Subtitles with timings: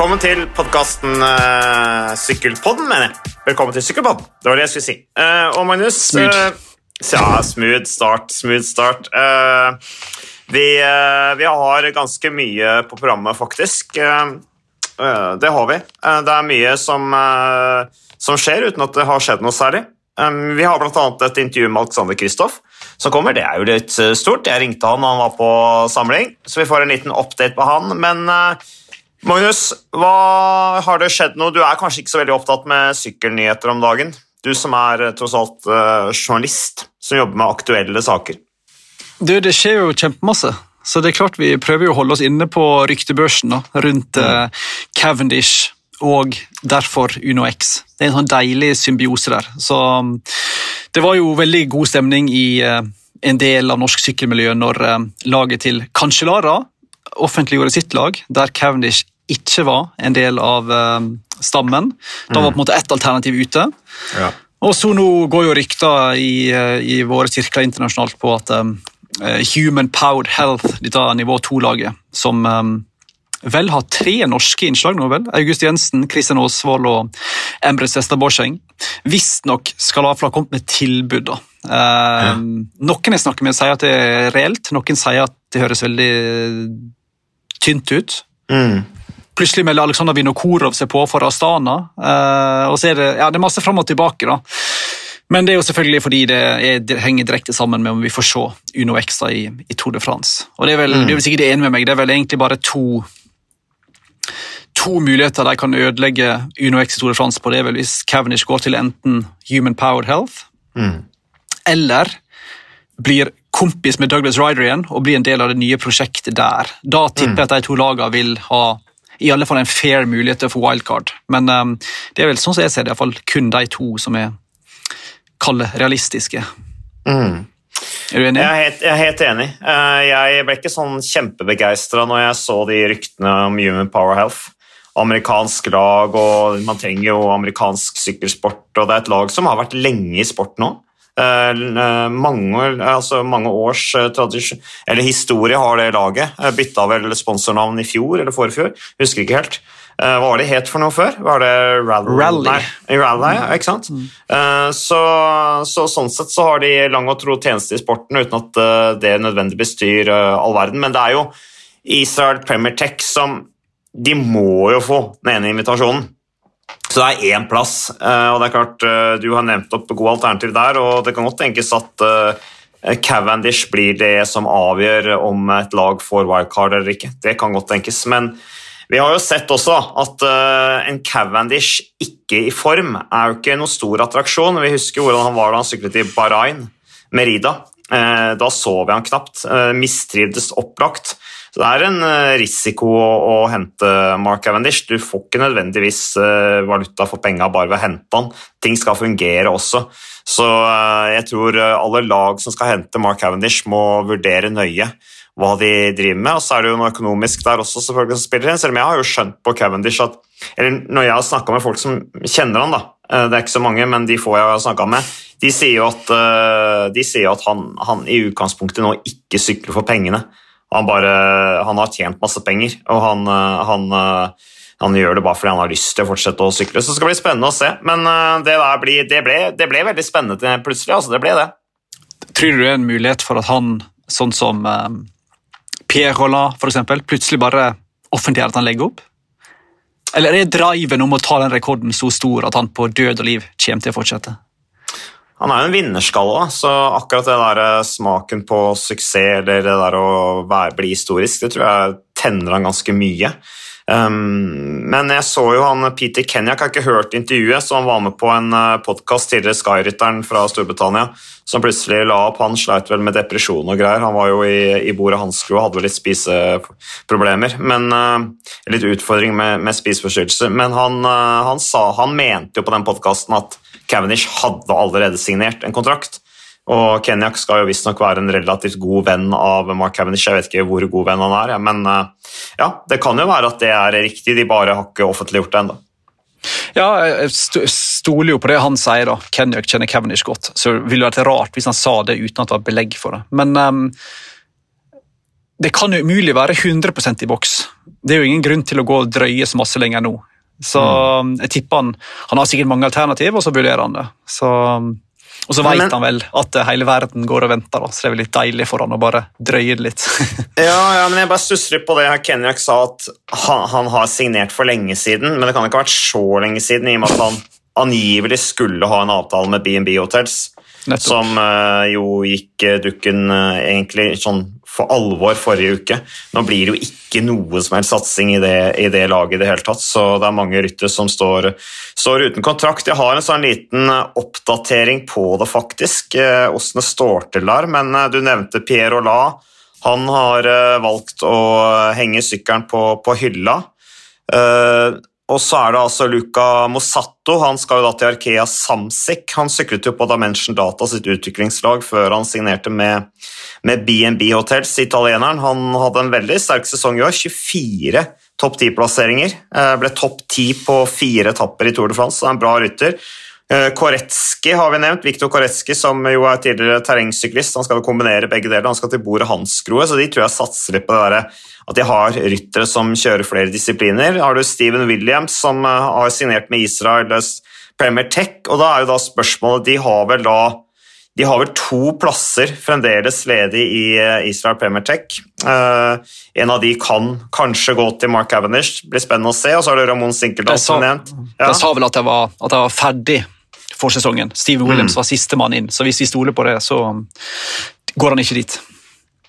[0.00, 3.32] Velkommen til podkasten uh, Sykkelpodden, mener jeg.
[3.50, 4.24] Velkommen til Sykkelpodden.
[4.40, 4.94] Det var det jeg skulle si.
[5.12, 6.38] Uh, og Magnus Smooth.
[6.40, 8.32] Uh, ja, smooth start.
[8.32, 9.10] Smooth start.
[9.12, 9.92] Eh,
[10.56, 13.98] vi, eh, vi har ganske mye på programmet, faktisk.
[14.00, 14.32] Eh,
[15.04, 15.76] eh, det har vi.
[15.76, 17.84] Eh, det er mye som, eh,
[18.16, 19.84] som skjer uten at det har skjedd noe særlig.
[20.16, 21.04] Um, vi har bl.a.
[21.24, 22.58] et intervju med Alexander Kristoff
[23.00, 23.32] som kommer.
[23.32, 24.48] Det er jo litt eh, stort.
[24.48, 25.50] Jeg ringte han, han var på
[25.92, 27.94] samling, så vi får en liten update på han.
[28.00, 28.66] Men eh,
[29.26, 31.52] Magnus, hva har det skjedd noe?
[31.52, 34.14] Du er kanskje ikke så veldig opptatt med sykkelnyheter om dagen?
[34.44, 38.38] Du som er eh, tross alt eh, journalist som jobber med aktuelle saker.
[39.20, 40.54] Du, det skjer jo kjempemasse.
[40.86, 44.56] Så det er klart vi prøver å holde oss inne på ryktebørsen da, rundt mm.
[44.96, 47.82] Cavendish og derfor Uno X.
[47.98, 49.48] Det er en sånn deilig symbiose der.
[49.60, 50.14] Så um,
[50.96, 52.80] det var jo veldig god stemning i eh,
[53.20, 54.98] en del av norsk sykkelmiljø når eh,
[55.28, 56.62] laget til Cancellara
[57.20, 61.08] offentliggjorde sitt lag, der Cavendish ikke var en del av eh,
[61.40, 61.92] stammen.
[62.28, 63.66] Da var på en måte ett alternativ ute.
[64.18, 64.30] Ja.
[64.66, 68.76] Og så nå går jo rykter i, eh, i våre sirkler internasjonalt på at um,
[69.54, 72.74] Human Powered Health, dette nivå 2-laget, som um,
[73.42, 75.24] vel har tre norske innslag nå, vel?
[75.36, 77.20] August Jensen, Kristian Aasvold og
[77.64, 78.58] Embre Sestad Borseng,
[79.08, 81.30] visstnok skal i ha kommet med tilbud.
[81.30, 81.38] da.
[81.64, 85.84] Eh, Noen jeg snakker med, sier at det er reelt, noen sier at det høres
[85.86, 86.10] veldig
[87.60, 88.20] tynt ut.
[88.52, 88.84] Mm.
[89.36, 91.76] Plutselig melder Aleksandr Vinokorov seg på for Astana.
[92.00, 94.26] eh, og så er det, ja, det er masse fram og tilbake.
[94.26, 94.40] da.
[95.30, 98.10] Men det er jo selvfølgelig fordi det, er, det henger direkte sammen med om vi
[98.10, 100.46] får se Uno Extra i, i Tour de France.
[100.58, 102.38] Og Det er vel, det er vel sikkert enig med meg, det er vel egentlig
[102.38, 103.04] bare to
[104.80, 106.26] to muligheter de kan ødelegge
[106.66, 107.50] Uno X i Tour de France på.
[107.52, 111.02] Det er vel hvis Cavendish går til enten Human Powered Health Mm.
[111.66, 112.06] eller
[113.02, 116.70] blir kompis med Douglas Ryder igjen og blir en del av det nye prosjektet der.
[116.84, 118.76] Da tipper jeg at de to lagene vil ha
[119.20, 121.12] i alle fall en fair mulighet til å få wildcard.
[121.32, 121.74] Men um,
[122.16, 124.32] det er vel sånn som jeg ser det, i fall kun de to som er
[125.40, 126.42] kalle realistiske.
[127.08, 127.46] Mm.
[128.12, 128.42] Er du enig?
[128.42, 129.48] Jeg er helt, jeg er helt enig.
[129.62, 134.50] Eh, Jeg ble ikke sånn kjempebegeistra når jeg så de ryktene om Human Power Health.
[135.00, 139.60] Amerikansk lag, og man trenger jo amerikansk sykkelsport, og det er et lag som har
[139.60, 140.72] vært lenge i sport nå.
[141.18, 146.36] Eh, eh, Mange, altså mange års eh, tradisjon, eller historie har det laget.
[146.38, 149.60] Eh, Bytta vel sponsornavn i fjor eller forfjor, husker ikke helt.
[150.00, 151.18] Eh, Hva var det het for noe før?
[151.20, 151.52] Var det
[151.84, 152.14] Rally?
[152.22, 152.46] Rally.
[152.48, 153.90] Nei, Rally, ja, ikke sant?
[153.92, 154.06] Mm.
[154.72, 155.00] Så,
[155.68, 158.90] så sånn sett så har de lang og tro tjeneste i sporten uten at eh,
[159.02, 160.80] det nødvendigvis bestyr eh, all verden.
[160.80, 161.26] Men det er jo
[162.00, 163.42] Israel Premier Tech som
[163.90, 166.04] De må jo få den ene invitasjonen.
[166.90, 169.92] Så det er én plass, eh, og det er klart eh, du har nevnt opp
[169.94, 172.48] gode alternativ der, og det kan godt tenkes at eh,
[172.98, 177.12] Cavendish blir det som avgjør om et lag får wildcard eller ikke.
[177.22, 178.32] Det kan godt tenkes, men
[178.90, 180.24] vi har jo sett også at
[180.90, 184.58] en Cavendish ikke i form er jo ikke noe stor attraksjon.
[184.64, 186.64] Vi husker hvordan han var da han syklet i Bahrain,
[187.14, 187.52] Merida.
[187.86, 189.44] Da så vi han knapt.
[189.78, 191.14] Mistrivdes opplagt.
[191.50, 193.88] Så det er en eh, risiko å, å hente
[194.22, 194.84] Mark Cavendish.
[194.86, 198.28] Du får ikke nødvendigvis eh, valuta for penga bare ved å hente han.
[198.62, 199.82] Ting skal fungere også.
[200.30, 204.86] Så eh, jeg tror alle lag som skal hente Mark Cavendish, må vurdere nøye
[205.40, 206.36] hva de driver med.
[206.38, 208.60] Og så er det jo noe økonomisk der også, selvfølgelig, som spiller inn.
[208.62, 210.18] Selv om jeg har jo skjønt på Cavendish at
[210.56, 212.78] Eller når jeg har snakka med folk som kjenner han, da,
[213.28, 215.10] det er ikke så mange, men de få jeg har snakka med,
[215.42, 216.08] de sier jo at,
[217.04, 220.22] sier at han, han i utgangspunktet nå ikke sykler for pengene.
[220.74, 221.10] Han, bare,
[221.66, 224.50] han har tjent masse penger, og han, eh, han, eh,
[224.84, 226.82] han gjør det bare fordi han har lyst til å fortsette å sykle.
[226.82, 227.72] Så det skal bli spennende å se.
[227.86, 230.94] Men eh, det, blir, det, ble, det ble veldig spennende plutselig.
[230.94, 231.48] altså det ble det.
[232.30, 234.62] Tror du det er en mulighet for at han, sånn som
[235.90, 237.72] Pierre Rolland eksempel, plutselig bare
[238.14, 239.02] offentliggjør at han legger opp?
[240.16, 243.26] Eller er driven om å ta den rekorden så stor at han på død og
[243.26, 244.36] liv kommer til å fortsette?
[245.40, 249.78] Han er jo en vinnerskalle, så akkurat det der eh, smaken på suksess eller det
[249.84, 250.10] der å
[250.48, 253.32] være, bli historisk, det tror jeg tenner han ganske mye.
[253.90, 258.04] Um, men jeg så jo han Peter Kenyak, har ikke hørt intervjuet, så han var
[258.04, 258.52] med på en
[258.84, 261.08] podkast tidligere, Skyrytteren fra Storbritannia,
[261.48, 262.38] som plutselig la opp.
[262.44, 264.04] Han sleit vel med depresjon og greier.
[264.04, 268.28] Han var jo i, i bordet hans og hadde vel litt spiseproblemer, men uh,
[268.70, 270.52] litt utfordring med, med spiseforstyrrelser.
[270.52, 273.58] Men han, uh, han, sa, han mente jo på den podkasten at
[273.90, 276.20] Cavendish hadde allerede signert en kontrakt.
[276.70, 280.28] Og Kenyak skal jo visstnok være en relativt god venn av Mark Cavendish.
[280.28, 283.50] Jeg vet ikke hvor god venn han er, men uh, ja, det kan jo være
[283.50, 284.36] at det er riktig.
[284.38, 285.78] De bare har ikke offentliggjort det ennå.
[286.76, 287.32] Ja, jeg
[287.68, 289.10] stoler jo på det han sier.
[289.10, 289.18] da.
[289.34, 292.52] Kenyak kjenner Cavendish godt, så det ville vært rart hvis han sa det uten at
[292.52, 293.24] det var belegg for det.
[293.34, 293.86] Men um,
[295.60, 297.58] det kan jo umulig være 100% i boks.
[298.00, 300.14] Det er jo ingen grunn til å gå og drøye så masse lenger nå.
[300.60, 301.36] Så mm.
[301.40, 301.94] jeg tipper han
[302.28, 304.04] Han har sikkert mange alternativ, og så vurderer han det.
[304.28, 304.48] Så,
[305.46, 308.22] og så vet han vel at hele verden går og venter, så det er vel
[308.24, 310.04] litt deilig for han å bare drøye det litt.
[310.70, 313.08] ja, ja, men jeg bare stusser litt på det Kenyak sa, at
[313.46, 315.38] han, han, har signert for lenge siden.
[315.38, 317.40] Men det kan ikke ha vært så lenge siden, i og med at han
[317.80, 320.50] angivelig skulle ha en avtale med BNB Hotels.
[320.86, 321.02] Nettopp.
[321.04, 325.98] Som uh, jo gikk uh, dukken uh, egentlig sånn for alvor forrige uke.
[326.32, 329.40] Nå blir det jo ikke noe som helst satsing i det, i det laget i
[329.42, 331.50] det hele tatt, så det er mange ryttere som står,
[331.98, 332.86] står, uten kontrakt.
[332.86, 336.14] Jeg har en sånn liten oppdatering på det, faktisk,
[336.54, 337.66] åssen det står til der.
[337.66, 339.18] Men du nevnte Pierre Ola.
[339.82, 340.46] Han har
[340.86, 341.36] valgt å
[341.98, 343.58] henge sykkelen på, på hylla.
[345.30, 347.36] Og så er det altså Luca Mosatto.
[347.44, 349.28] Han skal jo da til Arkea Samsic.
[349.36, 353.06] Han syklet jo på Dimension Data sitt utviklingslag før han signerte med,
[353.62, 355.38] med BNB Hotels, italieneren.
[355.44, 357.14] Han hadde en veldig sterk sesong i år.
[357.14, 358.04] 24
[358.40, 359.36] topp 10-plasseringer.
[359.54, 362.56] Eh, ble topp 10 på fire etapper i Tour de France, så er en bra
[362.62, 362.96] rytter.
[363.50, 365.04] Eh, Koretski har vi nevnt.
[365.04, 367.56] Viktor Koretski, som jo er tidligere terrengsyklist.
[367.58, 368.68] Han skal jo kombinere begge deler.
[368.70, 371.78] Han skal til bordet Hansgrohe, så de tror jeg satser litt på det der, at
[371.78, 374.20] de har ryttere som kjører flere disipliner.
[374.22, 377.40] Har du Steven Williams, som eh, har signert med Israels
[377.80, 380.40] Premier Tech, og da er jo da spørsmålet De har vel da
[381.18, 385.18] de har vel to plasser fremdeles ledig i eh, Israel Premier Tech.
[385.42, 389.50] En av de kan kanskje gå til Mark Cavendish, blir spennende å se.
[389.58, 391.10] Og så har du Ramón Sinkeldal som nevnt.
[391.34, 391.50] Ja.
[391.50, 393.18] De sa vel at jeg var, at jeg var ferdig
[393.80, 394.32] for sesongen.
[394.36, 395.00] Steven Williams mm.
[395.00, 396.82] var sistemann inn, så hvis vi stoler på det, så
[397.96, 398.60] går han ikke dit.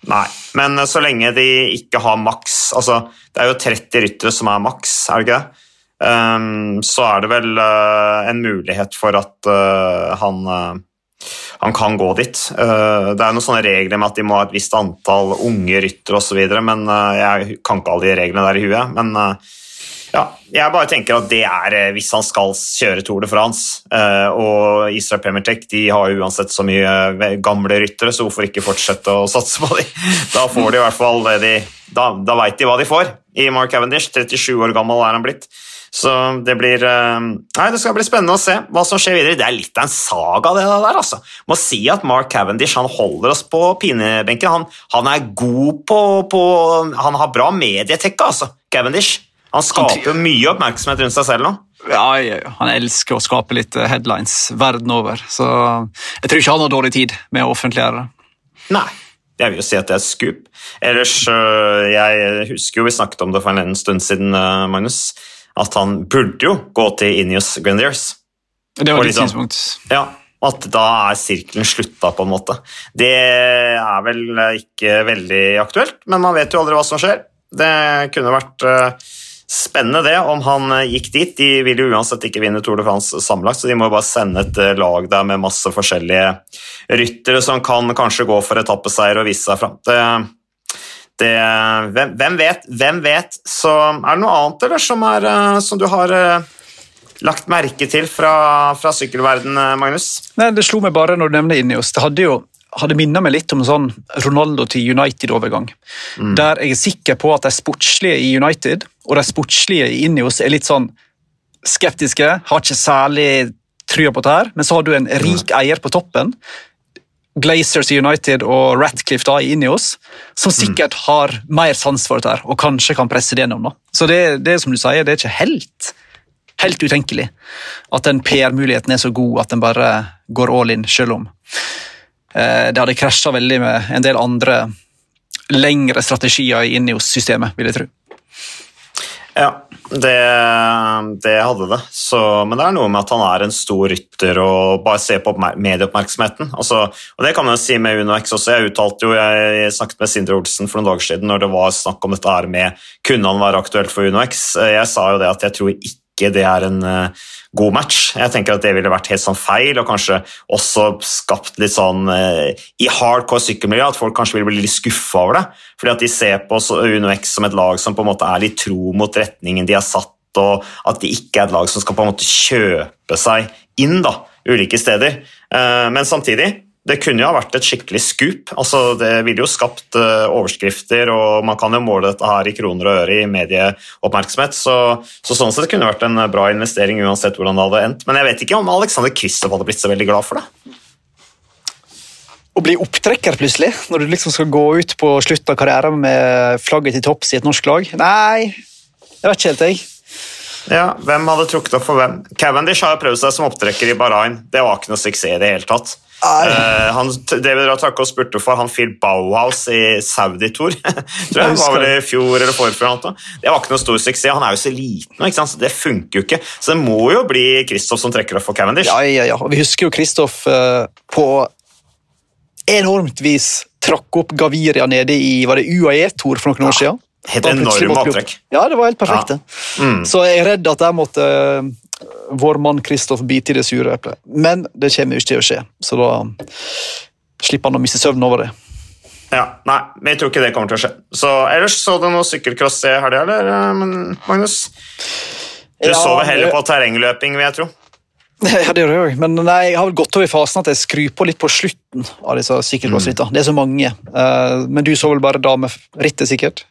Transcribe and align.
Nei, 0.09 0.25
men 0.57 0.81
så 0.89 1.01
lenge 1.03 1.29
de 1.35 1.47
ikke 1.75 1.99
har 2.01 2.15
maks 2.17 2.71
altså, 2.73 3.03
Det 3.29 3.43
er 3.43 3.51
jo 3.51 3.57
30 3.61 4.01
ryttere 4.01 4.31
som 4.33 4.49
er 4.49 4.63
maks, 4.63 4.95
er 5.13 5.21
det 5.21 5.27
ikke 5.27 5.35
det? 5.37 5.67
Um, 6.01 6.79
så 6.81 7.03
er 7.05 7.21
det 7.21 7.29
vel 7.29 7.51
uh, 7.61 8.25
en 8.25 8.39
mulighet 8.41 8.95
for 8.97 9.13
at 9.13 9.45
uh, 9.45 10.15
han, 10.17 10.39
uh, 10.49 11.27
han 11.61 11.75
kan 11.77 11.99
gå 12.01 12.07
dit. 12.17 12.39
det 12.57 12.65
er 13.21 13.35
noen 13.35 13.45
sånne 13.45 13.61
regler 13.61 14.01
med 14.01 14.07
at 14.07 14.17
de 14.17 14.25
må 14.25 14.39
ha 14.39 14.47
et 14.47 14.55
visst 14.55 14.73
antall 14.73 15.35
unge 15.35 15.83
ryttere 15.85 16.17
osv., 16.17 16.39
men 16.65 16.87
jeg 17.19 17.59
kan 17.61 17.83
ikke 17.83 17.93
alle 17.93 18.07
de 18.07 18.15
reglene 18.17 18.47
der 18.47 18.57
i 18.57 18.63
huet. 18.65 18.95
men 18.97 19.13
ja, 20.11 20.25
jeg 20.51 20.73
bare 20.73 20.89
tenker 20.91 21.21
at 21.21 21.29
det 21.31 21.41
er 21.47 21.75
eh, 21.77 21.89
hvis 21.95 22.09
han 22.11 22.25
skal 22.25 22.51
kjøre 22.57 23.03
Tour 23.07 23.23
de 23.23 23.29
France. 23.31 23.85
Eh, 23.87 24.27
og 24.35 24.91
Israel 24.95 25.23
Premier 25.23 25.45
Tech 25.47 25.63
de 25.71 25.85
har 25.87 26.11
uansett 26.19 26.51
så 26.51 26.65
mye 26.67 26.91
eh, 27.15 27.37
gamle 27.43 27.79
ryttere, 27.79 28.11
så 28.11 28.27
hvorfor 28.27 28.49
ikke 28.49 28.65
fortsette 28.65 29.13
å 29.13 29.29
satse 29.31 29.63
på 29.63 29.71
dem? 29.77 29.87
Da 30.33 30.47
får 30.51 30.67
de 30.73 30.81
i 30.81 30.85
hvert 30.85 30.99
fall 30.99 31.23
det 31.29 31.37
de 31.45 31.53
Da, 31.95 32.11
da 32.23 32.37
veit 32.39 32.59
de 32.59 32.67
hva 32.67 32.77
de 32.79 32.87
får 32.87 33.17
i 33.39 33.47
Mark 33.51 33.71
Cavendish. 33.71 34.11
37 34.11 34.59
år 34.59 34.75
gammel 34.75 34.99
er 35.03 35.15
han 35.15 35.23
blitt. 35.23 35.47
Så 35.91 36.11
det 36.47 36.53
blir 36.55 36.79
Nei, 36.79 37.65
det 37.71 37.79
skal 37.81 37.95
bli 37.97 38.05
spennende 38.07 38.37
å 38.37 38.39
se 38.39 38.53
hva 38.71 38.83
som 38.87 38.99
skjer 38.99 39.17
videre. 39.17 39.39
Det 39.39 39.43
er 39.43 39.57
litt 39.57 39.75
av 39.75 39.89
en 39.89 39.91
saga, 39.91 40.53
det 40.55 40.63
der, 40.69 40.99
altså. 41.01 41.19
Må 41.51 41.57
si 41.59 41.81
at 41.91 42.05
Mark 42.07 42.31
Cavendish 42.31 42.79
han 42.79 42.87
holder 42.87 43.33
oss 43.33 43.43
på 43.43 43.59
pinebenken. 43.79 44.55
Han, 44.55 44.69
han 44.95 45.11
er 45.11 45.27
god 45.35 45.83
på, 45.87 45.99
på 46.31 46.45
Han 46.95 47.19
har 47.19 47.35
bra 47.35 47.51
medietekke, 47.55 48.31
altså, 48.31 48.53
Cavendish. 48.71 49.19
Han 49.51 49.65
skaper 49.65 50.11
jo 50.11 50.15
mye 50.15 50.47
oppmerksomhet 50.53 51.03
rundt 51.03 51.15
seg 51.15 51.27
selv 51.27 51.47
nå. 51.47 51.51
Ja, 51.89 52.05
han 52.59 52.69
elsker 52.69 53.17
å 53.17 53.23
skape 53.23 53.55
litt 53.57 53.75
eh, 53.75 53.89
headlines 53.89 54.51
verden 54.57 54.91
over, 54.93 55.21
så 55.31 55.47
jeg 56.21 56.29
tror 56.29 56.41
ikke 56.41 56.53
han 56.53 56.65
har 56.65 56.73
dårlig 56.73 56.91
tid 56.93 57.15
med 57.33 57.45
å 57.45 57.53
offentliggjøre 57.55 58.03
det. 58.03 58.27
Nei, 58.77 58.85
jeg 59.41 59.53
vil 59.53 59.59
jo 59.59 59.65
si 59.65 59.79
at 59.79 59.89
det 59.89 59.97
er 59.97 60.03
scoop. 60.05 60.43
Ellers, 60.85 61.15
øh, 61.31 61.89
jeg 61.89 62.47
husker 62.53 62.81
jo 62.81 62.87
vi 62.87 62.93
snakket 62.95 63.25
om 63.25 63.33
det 63.33 63.41
for 63.43 63.57
en 63.57 63.77
stund 63.77 64.05
siden, 64.05 64.35
øh, 64.37 64.67
Magnus, 64.71 65.01
at 65.59 65.75
han 65.79 66.03
burde 66.05 66.45
jo 66.45 66.55
gå 66.77 66.85
til 67.01 67.21
Inius 67.23 67.55
Grendiers. 67.65 68.03
Det 68.77 68.93
var 68.93 69.03
ditt 69.03 69.15
liksom, 69.15 69.31
synspunkt. 69.31 69.57
Ja, 69.91 70.05
at 70.47 70.69
da 70.73 70.85
er 71.09 71.17
sirkelen 71.19 71.67
slutta, 71.67 72.13
på 72.15 72.23
en 72.23 72.31
måte. 72.31 72.59
Det 72.97 73.11
er 73.17 74.05
vel 74.05 74.23
ikke 74.61 75.01
veldig 75.09 75.43
aktuelt, 75.65 75.99
men 76.05 76.23
man 76.23 76.37
vet 76.37 76.53
jo 76.53 76.61
aldri 76.61 76.77
hva 76.77 76.85
som 76.87 77.01
skjer. 77.01 77.25
Det 77.51 77.73
kunne 78.15 78.37
vært 78.37 78.69
Spennende 79.51 80.01
det, 80.01 80.19
om 80.19 80.39
han 80.41 80.71
eh, 80.71 80.93
gikk 80.93 81.09
dit. 81.11 81.31
De 81.37 81.63
vil 81.67 81.79
jo 81.83 81.89
uansett 81.91 82.23
ikke 82.23 82.39
vinne 82.39 82.61
Tour 82.63 82.79
de 82.79 82.85
France 82.87 83.19
sammenlagt, 83.19 83.59
så 83.59 83.67
de 83.67 83.75
må 83.75 83.89
bare 83.91 84.07
sende 84.07 84.45
et 84.45 84.59
eh, 84.63 84.77
lag 84.79 85.09
der 85.11 85.25
med 85.27 85.41
masse 85.43 85.67
forskjellige 85.75 86.29
ryttere 87.01 87.41
som 87.43 87.59
kan 87.59 87.91
kanskje 87.97 88.29
gå 88.29 88.37
for 88.47 88.61
etappeseier 88.61 89.19
og 89.19 89.27
vise 89.27 89.43
seg 89.49 89.59
fram. 89.59 89.75
Det, 89.83 89.97
det, 91.19 91.33
hvem, 91.97 92.15
hvem, 92.21 92.39
vet? 92.39 92.63
Hvem 92.79 93.03
vet? 93.03 93.35
Så 93.43 93.73
er 93.91 94.07
det 94.07 94.21
noe 94.23 94.37
annet 94.37 94.63
eller, 94.69 94.85
som, 94.87 95.03
er, 95.09 95.27
eh, 95.33 95.59
som 95.67 95.81
du 95.81 95.87
har 95.91 96.15
lagt 97.27 97.51
merke 97.51 97.89
til 97.91 98.07
fra, 98.07 98.31
fra 98.79 98.95
sykkelverden, 98.95 99.59
Magnus? 99.83 100.31
Nei, 100.39 100.53
Det 100.55 100.63
slo 100.63 100.79
meg 100.79 100.95
bare 100.95 101.19
når 101.19 101.27
du 101.27 101.37
nevner 101.41 101.59
Ineos. 101.59 101.91
Det 101.91 102.07
hadde 102.07 102.23
jo 102.23 102.39
hadde 102.79 102.95
minnet 102.95 103.23
meg 103.23 103.33
litt 103.35 103.51
om 103.53 103.61
en 103.61 103.67
sånn 103.67 103.87
Ronaldo 104.23 104.65
til 104.71 104.93
United-overgang. 104.93 105.69
Mm. 106.21 106.33
Der 106.39 106.61
jeg 106.63 106.75
er 106.75 106.79
sikker 106.79 107.19
på 107.19 107.33
at 107.35 107.45
de 107.47 107.51
sportslige 107.53 108.19
i 108.23 108.31
United 108.39 108.85
og 109.09 109.17
de 109.19 109.25
sportslige 109.27 109.89
i 109.91 110.03
Ineos 110.07 110.39
er 110.43 110.53
litt 110.53 110.67
sånn 110.67 110.89
skeptiske, 111.67 112.27
har 112.47 112.61
ikke 112.63 112.77
særlig 112.77 113.31
trua 113.91 114.13
på 114.15 114.23
det 114.23 114.33
her, 114.33 114.51
men 114.55 114.65
så 114.65 114.77
har 114.77 114.85
du 114.87 114.93
en 114.95 115.09
rik 115.21 115.51
eier 115.53 115.81
på 115.83 115.91
toppen. 115.93 116.31
Glazers 117.41 117.91
i 117.93 117.99
United 117.99 118.43
og 118.43 118.79
Ratcliffe 118.79 119.27
da 119.27 119.37
i 119.39 119.53
Ineos, 119.55 119.93
som 120.35 120.51
sikkert 120.51 120.95
har 121.05 121.33
mer 121.47 121.75
sans 121.77 122.03
for 122.07 122.23
dette 122.23 122.43
og 122.43 122.59
kanskje 122.59 122.95
kan 122.97 123.11
presse 123.11 123.35
det 123.35 123.45
gjennom. 123.45 123.69
Da. 123.69 123.75
Så 123.95 124.07
det, 124.09 124.21
det 124.47 124.57
som 124.63 124.73
du 124.73 124.79
sier, 124.79 125.05
det 125.07 125.13
er 125.13 125.21
ikke 125.21 125.37
helt, 125.37 125.93
helt 126.63 126.83
utenkelig 126.83 127.29
at 127.91 128.07
den 128.07 128.19
PR-muligheten 128.25 128.95
er 128.95 128.99
så 129.01 129.13
god 129.15 129.45
at 129.45 129.53
den 129.53 129.63
bare 129.63 129.93
går 130.31 130.51
all 130.55 130.75
in, 130.75 130.87
selv 130.87 131.19
om 131.19 131.29
det 132.33 132.79
hadde 132.79 132.95
krasja 132.95 133.33
veldig 133.35 133.57
med 133.59 133.89
en 133.97 134.05
del 134.05 134.19
andre 134.19 134.61
lengre 135.51 136.03
strategier 136.05 136.63
i 136.63 136.77
Ineos-systemet, 136.79 137.57
vil 137.57 137.71
jeg 137.71 137.77
tro. 137.79 137.89
Ja, 139.35 139.49
det, 139.89 140.17
det 141.23 141.37
hadde 141.39 141.67
det. 141.71 141.79
Så, 141.91 142.19
men 142.47 142.59
det 142.59 142.65
er 142.65 142.75
noe 142.75 142.89
med 142.91 143.01
at 143.03 143.13
han 143.13 143.23
er 143.23 143.45
en 143.45 143.53
stor 143.55 143.87
rytter 143.91 144.39
og 144.43 144.83
bare 144.85 144.99
se 145.03 145.17
på 145.23 145.33
medieoppmerksomheten. 145.39 146.51
Altså, 146.51 146.83
og 146.91 147.25
Det 147.25 147.31
kan 147.35 147.47
man 147.47 147.55
jo 147.55 147.61
si 147.63 147.77
med 147.79 148.03
UnoX 148.03 148.35
også. 148.35 148.57
Jeg 148.57 148.71
uttalte 148.71 149.07
jo, 149.07 149.15
jeg 149.15 149.71
snakket 149.75 150.03
med 150.03 150.11
Sindre 150.11 150.37
Olsen 150.39 150.71
for 150.71 150.79
noen 150.79 150.91
dager 150.91 151.07
siden 151.07 151.31
når 151.31 151.45
det 151.45 151.51
var 151.55 151.75
snakk 151.75 152.07
om 152.07 152.15
dette 152.15 152.35
her 152.35 152.49
med 152.51 152.85
kunne 153.07 153.31
han 153.31 153.43
være 153.43 153.63
aktuelt 153.63 153.93
for 153.93 154.07
UnoX. 154.07 154.45
Jeg 154.75 154.87
sa 154.91 155.07
jo 155.13 155.21
det 155.23 155.31
at 155.31 155.47
jeg 155.47 155.57
tror 155.59 155.73
ikke 155.75 156.33
det 156.35 156.43
er 156.45 156.67
en 156.67 156.83
uh, 156.83 157.27
god 157.57 157.75
match. 157.75 158.13
Jeg 158.15 158.31
tenker 158.31 158.55
at 158.55 158.63
det 158.63 158.71
ville 158.77 158.91
vært 158.91 159.09
helt 159.11 159.23
sånn 159.23 159.37
feil, 159.37 159.75
og 159.79 159.87
kanskje 159.89 160.21
også 160.55 160.85
skapt 161.03 161.59
litt 161.61 161.73
sånn 161.73 162.07
uh, 162.07 162.47
i 162.79 162.87
hardcore 162.87 163.43
sykkelmiljø 163.43 163.89
at 163.91 163.99
folk 163.99 164.15
kanskje 164.17 164.37
ville 164.37 164.47
bli 164.47 164.63
litt 164.63 164.73
skuffa 164.73 165.25
over 165.25 165.39
det. 165.39 165.43
Fordi 165.81 165.93
at 165.93 166.05
de 166.05 166.11
ser 166.11 166.41
på 166.47 166.61
Uno 166.79 167.11
X 167.11 167.35
som 167.35 167.47
et 167.47 167.57
lag 167.57 167.79
som 167.81 167.97
på 167.97 168.05
en 168.05 168.11
måte 168.13 168.27
er 168.27 168.43
litt 168.45 168.57
tro 168.61 168.95
mot 168.97 169.21
retningen 169.21 169.67
de 169.67 169.75
har 169.75 169.85
satt, 169.85 170.15
og 170.39 170.63
at 170.87 171.01
de 171.03 171.11
ikke 171.11 171.41
er 171.41 171.49
et 171.49 171.55
lag 171.57 171.67
som 171.67 171.83
skal 171.83 171.97
på 171.97 172.05
en 172.05 172.13
måte 172.13 172.27
kjøpe 172.27 173.19
seg 173.19 173.51
inn 173.83 173.99
da, 174.05 174.21
ulike 174.47 174.79
steder. 174.79 175.19
Uh, 175.51 175.91
men 175.91 176.07
samtidig 176.07 176.53
det 176.81 176.97
kunne 176.97 177.21
jo 177.21 177.27
ha 177.29 177.35
vært 177.35 177.55
et 177.59 177.65
skikkelig 177.65 177.99
skup. 178.01 178.51
Altså, 178.57 178.95
det 178.97 179.11
ville 179.27 179.43
jo 179.43 179.49
skapt 179.49 179.93
uh, 179.99 180.25
overskrifter, 180.33 181.11
og 181.13 181.45
man 181.45 181.59
kan 181.61 181.73
jo 181.77 181.81
måle 181.85 182.09
dette 182.09 182.25
her 182.25 182.47
i 182.49 182.55
kroner 182.57 182.89
og 182.89 183.01
øre 183.03 183.19
i 183.21 183.27
medieoppmerksomhet. 183.29 184.57
Så, 184.57 184.75
så, 185.21 185.37
sånn 185.37 185.53
sett 185.53 185.69
kunne 185.69 185.85
det 185.85 185.93
vært 185.93 186.07
en 186.07 186.17
bra 186.33 186.47
investering 186.53 187.03
uansett 187.05 187.37
hvordan 187.37 187.59
det 187.59 187.67
hadde 187.67 187.83
endt. 187.85 188.07
Men 188.09 188.17
jeg 188.17 188.29
vet 188.31 188.43
ikke 188.47 188.57
om 188.57 188.73
Alexander 188.73 189.13
Kristoff 189.13 189.53
hadde 189.53 189.69
blitt 189.69 189.83
så 189.83 189.93
veldig 189.93 190.09
glad 190.09 190.25
for 190.25 190.41
det. 190.41 190.75
å 192.57 192.65
bli 192.65 192.73
opptrekker 192.81 193.37
plutselig, 193.39 193.71
når 193.93 194.01
du 194.01 194.11
liksom 194.11 194.33
skal 194.33 194.49
gå 194.51 194.65
ut 194.81 194.97
på 194.99 195.13
slutten 195.23 195.53
av 195.53 195.61
karrieren 195.61 196.01
med 196.01 196.59
flagget 196.65 196.97
til 196.97 197.05
topps 197.05 197.31
i 197.31 197.39
et 197.39 197.45
norsk 197.47 197.69
lag. 197.69 197.93
Nei, 198.01 198.51
jeg 199.21 199.29
vet 199.29 199.37
ikke 199.37 199.53
helt, 199.53 199.65
jeg. 199.69 199.87
Ja, 200.69 200.91
Hvem 200.97 201.29
hadde 201.29 201.49
trukket 201.49 201.77
opp 201.77 201.85
for 201.85 201.97
hvem? 201.97 202.23
Cavendish 202.37 202.83
har 202.85 202.95
jo 202.95 203.01
prøvd 203.05 203.21
seg 203.21 203.33
som 203.37 203.47
opptrekker 203.47 203.93
i 203.93 203.97
Bahrain. 203.97 204.41
Det 204.49 204.61
var 204.65 204.81
ikke 204.81 204.91
noe 204.93 205.01
suksess 205.01 205.37
i 205.37 205.41
det 205.41 205.53
hele 205.55 205.69
tatt. 205.69 205.95
Uh, 206.21 206.91
han, 206.93 207.07
David 207.31 207.65
Ratako 207.65 208.05
spurte 208.05 208.39
for 208.41 208.59
han 208.59 208.69
Phil 208.69 208.93
Bauhaus 209.01 209.63
i 209.73 209.97
Saudi-tour. 210.05 210.75
tror 211.31 211.41
jeg, 211.41 211.57
var 211.57 211.73
vel 211.77 211.85
i 211.87 211.95
fjor 212.05 212.35
eller 212.37 212.53
forfjor. 212.53 213.15
Det 213.41 213.49
var 213.49 213.57
ikke 213.57 213.73
noe 213.73 213.81
stor 213.81 213.97
suksess. 214.01 214.29
Han 214.35 214.45
er 214.45 214.53
jo 214.53 214.61
så 214.61 214.73
liten, 214.73 215.17
ikke 215.17 215.39
sant? 215.39 215.53
så 215.55 215.61
det 215.61 215.71
funker 215.73 216.21
jo 216.21 216.25
ikke. 216.27 216.41
Så 216.59 216.75
det 216.75 216.79
må 216.83 216.99
jo 217.15 217.25
bli 217.29 217.45
Kristoff 217.69 218.03
som 218.03 218.13
trekker 218.13 218.37
opp 218.37 218.45
for 218.45 218.57
Cavendish. 218.57 218.91
Ja, 218.91 219.01
ja, 219.07 219.25
ja. 219.31 219.39
Og 219.41 219.49
vi 219.53 219.61
husker 219.63 219.89
jo 219.89 219.93
Kristoff 219.93 220.43
uh, 220.45 220.85
på 221.11 221.27
enormt 222.69 223.21
vis 223.25 223.53
trakk 223.81 224.21
opp 224.21 224.35
Gaviria 224.37 224.85
nede 224.85 225.17
i 225.17 225.41
var 225.49 225.57
det 225.57 225.65
UAE-tour 225.73 226.41
for 226.41 226.53
noen 226.53 226.69
år 226.69 226.77
siden. 226.77 227.01
Helt 227.31 227.47
enorme 227.49 227.97
avtrekk. 228.01 228.35
Ja, 228.53 228.67
det 228.69 228.77
var 228.77 228.89
helt 228.89 229.01
perfekt. 229.01 229.33
Ja. 229.35 229.85
Mm. 229.85 230.03
Så 230.09 230.23
jeg 230.25 230.41
er 230.41 230.47
redd 230.53 230.69
at 230.69 230.85
jeg 230.85 230.97
måtte 230.97 231.25
uh, 231.25 231.71
vår 232.31 232.59
mann 232.63 232.81
Kristoff 232.81 233.23
bite 233.27 233.53
i 233.53 233.59
det 233.59 233.65
sure 233.67 233.93
eplet. 233.93 234.19
Men 234.25 234.65
det 234.73 234.91
kommer 234.95 235.17
jo 235.17 235.23
ikke 235.23 235.33
til 235.33 235.41
å 235.41 235.47
skje, 235.47 235.61
så 235.83 235.99
da 235.99 236.11
slipper 237.41 237.71
han 237.71 237.79
å 237.79 237.83
miste 237.83 238.01
søvnen 238.01 238.27
over 238.27 238.45
det. 238.45 238.51
Ja, 239.31 239.45
Nei, 239.67 239.77
jeg 240.11 240.19
tror 240.19 240.31
ikke 240.31 240.41
det 240.43 240.51
kommer 240.55 240.71
til 240.71 240.77
å 240.77 240.81
skje. 240.83 240.91
Så 241.15 241.29
Ellers 241.47 241.77
så 241.79 241.95
du 242.03 242.09
noe 242.11 242.25
sykkelcross 242.27 242.81
i 242.89 242.97
helga, 242.99 243.21
eller, 243.23 243.47
eh, 243.47 244.17
Magnus? 244.27 244.57
Du 245.81 245.87
ja, 245.89 245.95
sover 245.95 246.27
heller 246.27 246.51
på 246.51 246.59
terrengløping, 246.67 247.37
vil 247.39 247.47
jeg 247.47 247.57
tro. 247.61 247.69
Ja, 248.65 248.73
det 248.73 248.81
gjør 248.81 248.91
jeg 248.91 249.01
òg, 249.05 249.19
men 249.21 249.37
nei, 249.45 249.59
jeg 249.69 249.77
har 249.77 249.85
vel 249.85 249.97
gått 249.99 250.17
over 250.17 250.25
i 250.25 250.31
fasen 250.31 250.63
at 250.63 250.71
jeg 250.71 250.79
skrur 250.79 251.11
på 251.13 251.27
litt 251.29 251.37
på 251.41 251.49
slutten. 251.51 252.05
av 252.25 252.39
disse 252.39 252.57
sykkelcrossrittene. 252.65 253.29
Mm. 253.29 253.35
Det 253.35 253.41
er 253.41 253.47
så 253.47 253.53
mange. 253.53 253.91
Uh, 254.09 254.65
men 254.65 254.87
du 254.87 254.95
så 254.97 255.11
vel 255.11 255.21
bare 255.23 255.41
damerittet, 255.41 256.25
sikkert? 256.29 256.65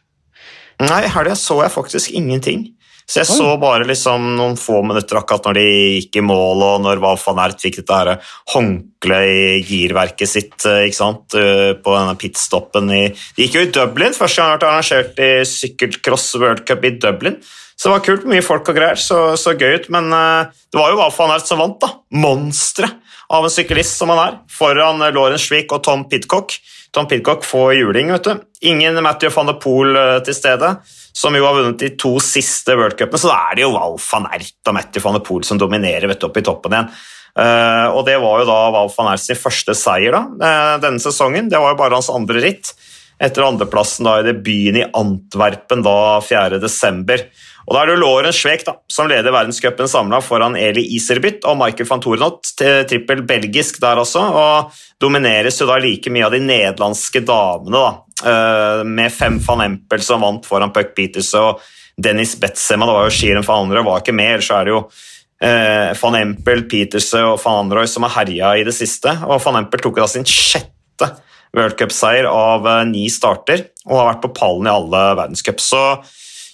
Nei, 0.81 1.03
i 1.05 1.11
helga 1.13 1.35
så 1.37 1.61
jeg 1.63 1.73
faktisk 1.73 2.11
ingenting. 2.17 2.65
Så 3.11 3.19
jeg 3.19 3.27
så 3.27 3.47
bare 3.59 3.83
liksom 3.83 4.29
noen 4.37 4.53
få 4.55 4.77
minutter 4.87 5.17
akkurat 5.19 5.49
når 5.49 5.57
de 5.57 5.65
gikk 5.97 6.21
i 6.21 6.23
mål, 6.23 6.61
og 6.63 6.83
når 6.85 7.01
Val 7.03 7.17
van 7.19 7.41
Ert 7.43 7.59
fikk 7.59 7.81
dette 7.81 7.97
her 7.97 8.11
håndkleet 8.53 9.31
i 9.59 9.63
girverket 9.67 10.31
sitt 10.31 10.67
eh, 10.69 10.85
ikke 10.87 10.95
sant, 10.95 11.35
eh, 11.35 11.73
på 11.75 11.95
denne 11.97 12.15
pitstoppen 12.19 12.87
i 12.95 13.01
De 13.11 13.43
gikk 13.43 13.57
jo 13.57 13.65
i 13.65 13.73
Dublin, 13.75 14.15
første 14.15 14.39
gang 14.39 14.47
det 14.61 14.69
har 14.69 14.79
vært 14.79 14.93
arrangert 14.93 15.19
i 15.27 15.31
sykkelcross 15.49 16.29
World 16.39 16.63
Cup 16.69 16.87
i 16.87 16.93
Dublin. 17.03 17.35
Så 17.75 17.89
det 17.89 17.95
var 17.97 18.05
kult, 18.05 18.25
mye 18.29 18.45
folk 18.45 18.71
og 18.71 18.77
greier, 18.77 18.99
så, 19.01 19.19
så 19.41 19.57
gøy 19.57 19.79
ut. 19.81 19.87
Men 19.91 20.11
uh, 20.13 20.47
det 20.71 20.77
var 20.77 20.93
jo 20.93 20.99
Val 21.01 21.13
van 21.15 21.33
Ert 21.33 21.49
som 21.49 21.59
vant, 21.59 21.79
da. 21.81 21.95
Monsteret 22.13 22.99
av 23.31 23.47
en 23.47 23.53
syklist 23.53 23.95
som 23.97 24.11
han 24.11 24.19
er, 24.21 24.39
foran 24.51 25.01
Lauren 25.01 25.39
Schwick 25.41 25.71
og 25.73 25.81
Tom 25.87 26.03
Pidcock. 26.11 26.53
Tom 26.93 27.07
Pidcock 27.09 27.43
får 27.47 27.73
juling, 27.79 28.11
vet 28.13 28.27
du. 28.27 28.43
Ingen 28.69 28.99
Matthew 29.01 29.33
van 29.33 29.49
de 29.49 29.55
Poel 29.63 29.97
uh, 29.97 30.19
til 30.21 30.37
stede, 30.37 30.75
som 31.13 31.35
jo 31.35 31.45
har 31.45 31.57
vunnet 31.57 31.81
de 31.81 31.91
to 31.99 32.15
siste 32.23 32.75
worldcupene. 32.77 33.21
Så 33.21 33.31
da 33.31 33.39
er 33.49 33.57
det 33.59 33.65
jo 33.65 33.73
Val 33.75 33.97
van 34.03 34.29
Ert 34.31 34.71
og 34.71 34.77
Matthew 34.77 35.05
van 35.05 35.17
de 35.17 35.23
Poel 35.27 35.47
som 35.47 35.59
dominerer 35.61 36.07
vet 36.11 36.21
du, 36.21 36.29
opp 36.29 36.39
i 36.39 36.45
toppen 36.45 36.77
igjen. 36.77 36.93
Uh, 37.31 37.87
og 37.95 38.01
det 38.07 38.17
var 38.19 38.41
jo 38.41 38.47
da 38.49 38.57
Val 38.75 38.91
van 38.95 39.13
Ert 39.13 39.23
sin 39.23 39.39
første 39.39 39.75
seier 39.77 40.15
da, 40.15 40.79
denne 40.83 41.03
sesongen. 41.03 41.51
Det 41.51 41.59
var 41.61 41.75
jo 41.75 41.81
bare 41.83 41.99
hans 41.99 42.11
andre 42.11 42.43
ritt. 42.43 42.73
Etter 43.21 43.45
andreplassen 43.45 44.07
da 44.07 44.17
i 44.17 44.25
debuten 44.25 44.81
i 44.81 44.89
Antwerpen 44.97 45.83
da 45.85 45.95
4.12. 46.25 47.25
Og 47.67 47.75
Da 47.75 47.83
er 47.83 47.87
det 47.87 47.93
jo 47.93 48.01
Lauren 48.01 48.33
Schweik 48.33 48.63
da, 48.65 48.73
som 48.89 49.07
leder 49.07 49.33
verdenscupen 49.33 49.87
samla 49.87 50.17
foran 50.25 50.57
Eli 50.59 50.81
Iserbyt 50.97 51.45
og 51.47 51.59
Michael 51.59 51.87
van 51.87 52.01
Torenot, 52.03 52.49
trippel 52.57 53.21
belgisk 53.29 53.77
der 53.83 54.01
også, 54.01 54.23
og 54.41 54.81
domineres 55.01 55.61
jo 55.61 55.69
da 55.69 55.77
like 55.81 56.11
mye 56.11 56.25
av 56.27 56.33
de 56.35 56.41
nederlandske 56.43 57.21
damene, 57.27 57.77
da, 57.77 57.93
med 58.21 59.13
fem 59.13 59.39
van 59.41 59.63
Empel 59.65 60.03
som 60.05 60.21
vant 60.21 60.45
foran 60.45 60.73
Puck 60.75 60.91
Peters 60.97 61.31
og 61.39 61.61
Dennis 61.97 62.35
Betzema. 62.39 62.85
Det 62.85 62.95
var 62.95 63.07
jo 63.07 63.15
Shiren 63.15 63.47
van 63.47 63.65
Andrøy 63.65 63.83
var 63.87 64.03
ikke 64.03 64.15
med, 64.15 64.43
så 64.45 64.59
er 64.59 64.67
det 64.67 64.73
jo 64.75 64.81
eh, 65.41 65.91
van 66.01 66.17
Empel, 66.19 66.65
Peterse 66.69 67.23
og 67.25 67.39
van 67.43 67.65
Androy 67.65 67.89
som 67.89 68.05
har 68.07 68.15
herja 68.21 68.55
i 68.59 68.65
det 68.67 68.75
siste. 68.77 69.13
og 69.27 69.41
Van 69.45 69.61
Empel 69.61 69.83
tok 69.83 70.01
da 70.01 70.07
sin 70.09 70.27
sjette 70.27 71.09
worldcupseier 71.57 72.29
av 72.29 72.67
eh, 72.67 72.83
ni 72.89 73.07
starter 73.11 73.67
og 73.87 73.97
har 73.97 74.11
vært 74.13 74.25
på 74.25 74.33
pallen 74.37 74.69
i 74.69 74.73
alle 74.73 75.05
verdenscup. 75.19 75.63
Så 75.63 75.81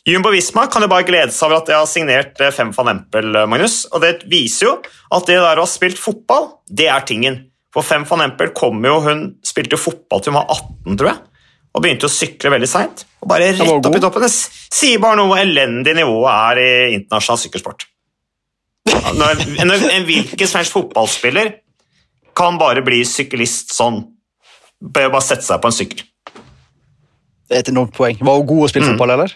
Jumbo 0.08 0.32
Visma 0.32 0.70
kan 0.72 0.86
jo 0.86 0.92
bare 0.92 1.06
glede 1.08 1.36
seg 1.36 1.50
over 1.50 1.60
at 1.60 1.70
de 1.70 1.76
har 1.76 1.90
signert 1.90 2.42
eh, 2.42 2.54
Fem 2.56 2.72
van 2.76 2.94
Empel, 2.96 3.30
eh, 3.36 3.50
Magnus. 3.50 3.84
Og 3.92 4.04
det 4.04 4.22
viser 4.32 4.72
jo 4.72 4.78
at 5.12 5.30
det 5.30 5.40
der 5.40 5.60
å 5.60 5.68
ha 5.68 5.70
spilt 5.70 6.00
fotball, 6.02 6.54
det 6.70 6.90
er 6.92 7.08
tingen. 7.08 7.44
For 7.76 7.86
Fem 7.86 8.08
van 8.10 8.24
Empel 8.30 8.54
kom 8.58 8.80
jo, 8.88 9.02
hun 9.04 9.26
spilte 9.46 9.76
jo 9.76 9.84
fotball 9.84 10.24
til 10.24 10.34
hun 10.34 10.40
var 10.40 10.54
18, 10.56 10.96
tror 10.98 11.12
jeg. 11.12 11.26
Og 11.78 11.84
begynte 11.84 12.10
å 12.10 12.12
sykle 12.12 12.50
veldig 12.50 12.70
seint. 12.70 13.06
Og 13.22 13.30
bare 13.30 13.52
rett 13.52 13.62
opp 13.70 13.94
i 13.94 14.02
toppen. 14.02 14.26
Det 14.26 14.34
sier 14.34 15.02
bare 15.02 15.20
noe 15.20 15.30
hvor 15.30 15.42
elendig 15.42 15.94
nivået 15.98 16.34
er 16.34 16.62
i 16.64 16.70
internasjonal 16.98 17.42
sykkelsport. 17.44 17.86
Når, 19.18 19.42
når 19.68 19.90
en 19.92 20.06
hvilken 20.08 20.50
som 20.50 20.62
helst 20.62 20.74
fotballspiller 20.74 21.52
kan 22.38 22.58
bare 22.62 22.84
bli 22.86 23.02
syklist 23.08 23.74
sånn 23.76 24.06
Bør 24.78 25.10
bare 25.10 25.26
sette 25.26 25.42
seg 25.42 25.58
på 25.58 25.70
en 25.72 25.74
sykkel. 25.74 26.04
Det 27.50 27.56
er 27.56 27.64
et 27.64 27.70
enormt 27.72 27.96
poeng. 27.98 28.20
Var 28.22 28.36
hun 28.38 28.46
god 28.46 28.66
å 28.66 28.68
spille 28.70 28.86
mm. 28.86 28.92
fotball, 28.94 29.14
eller? 29.16 29.32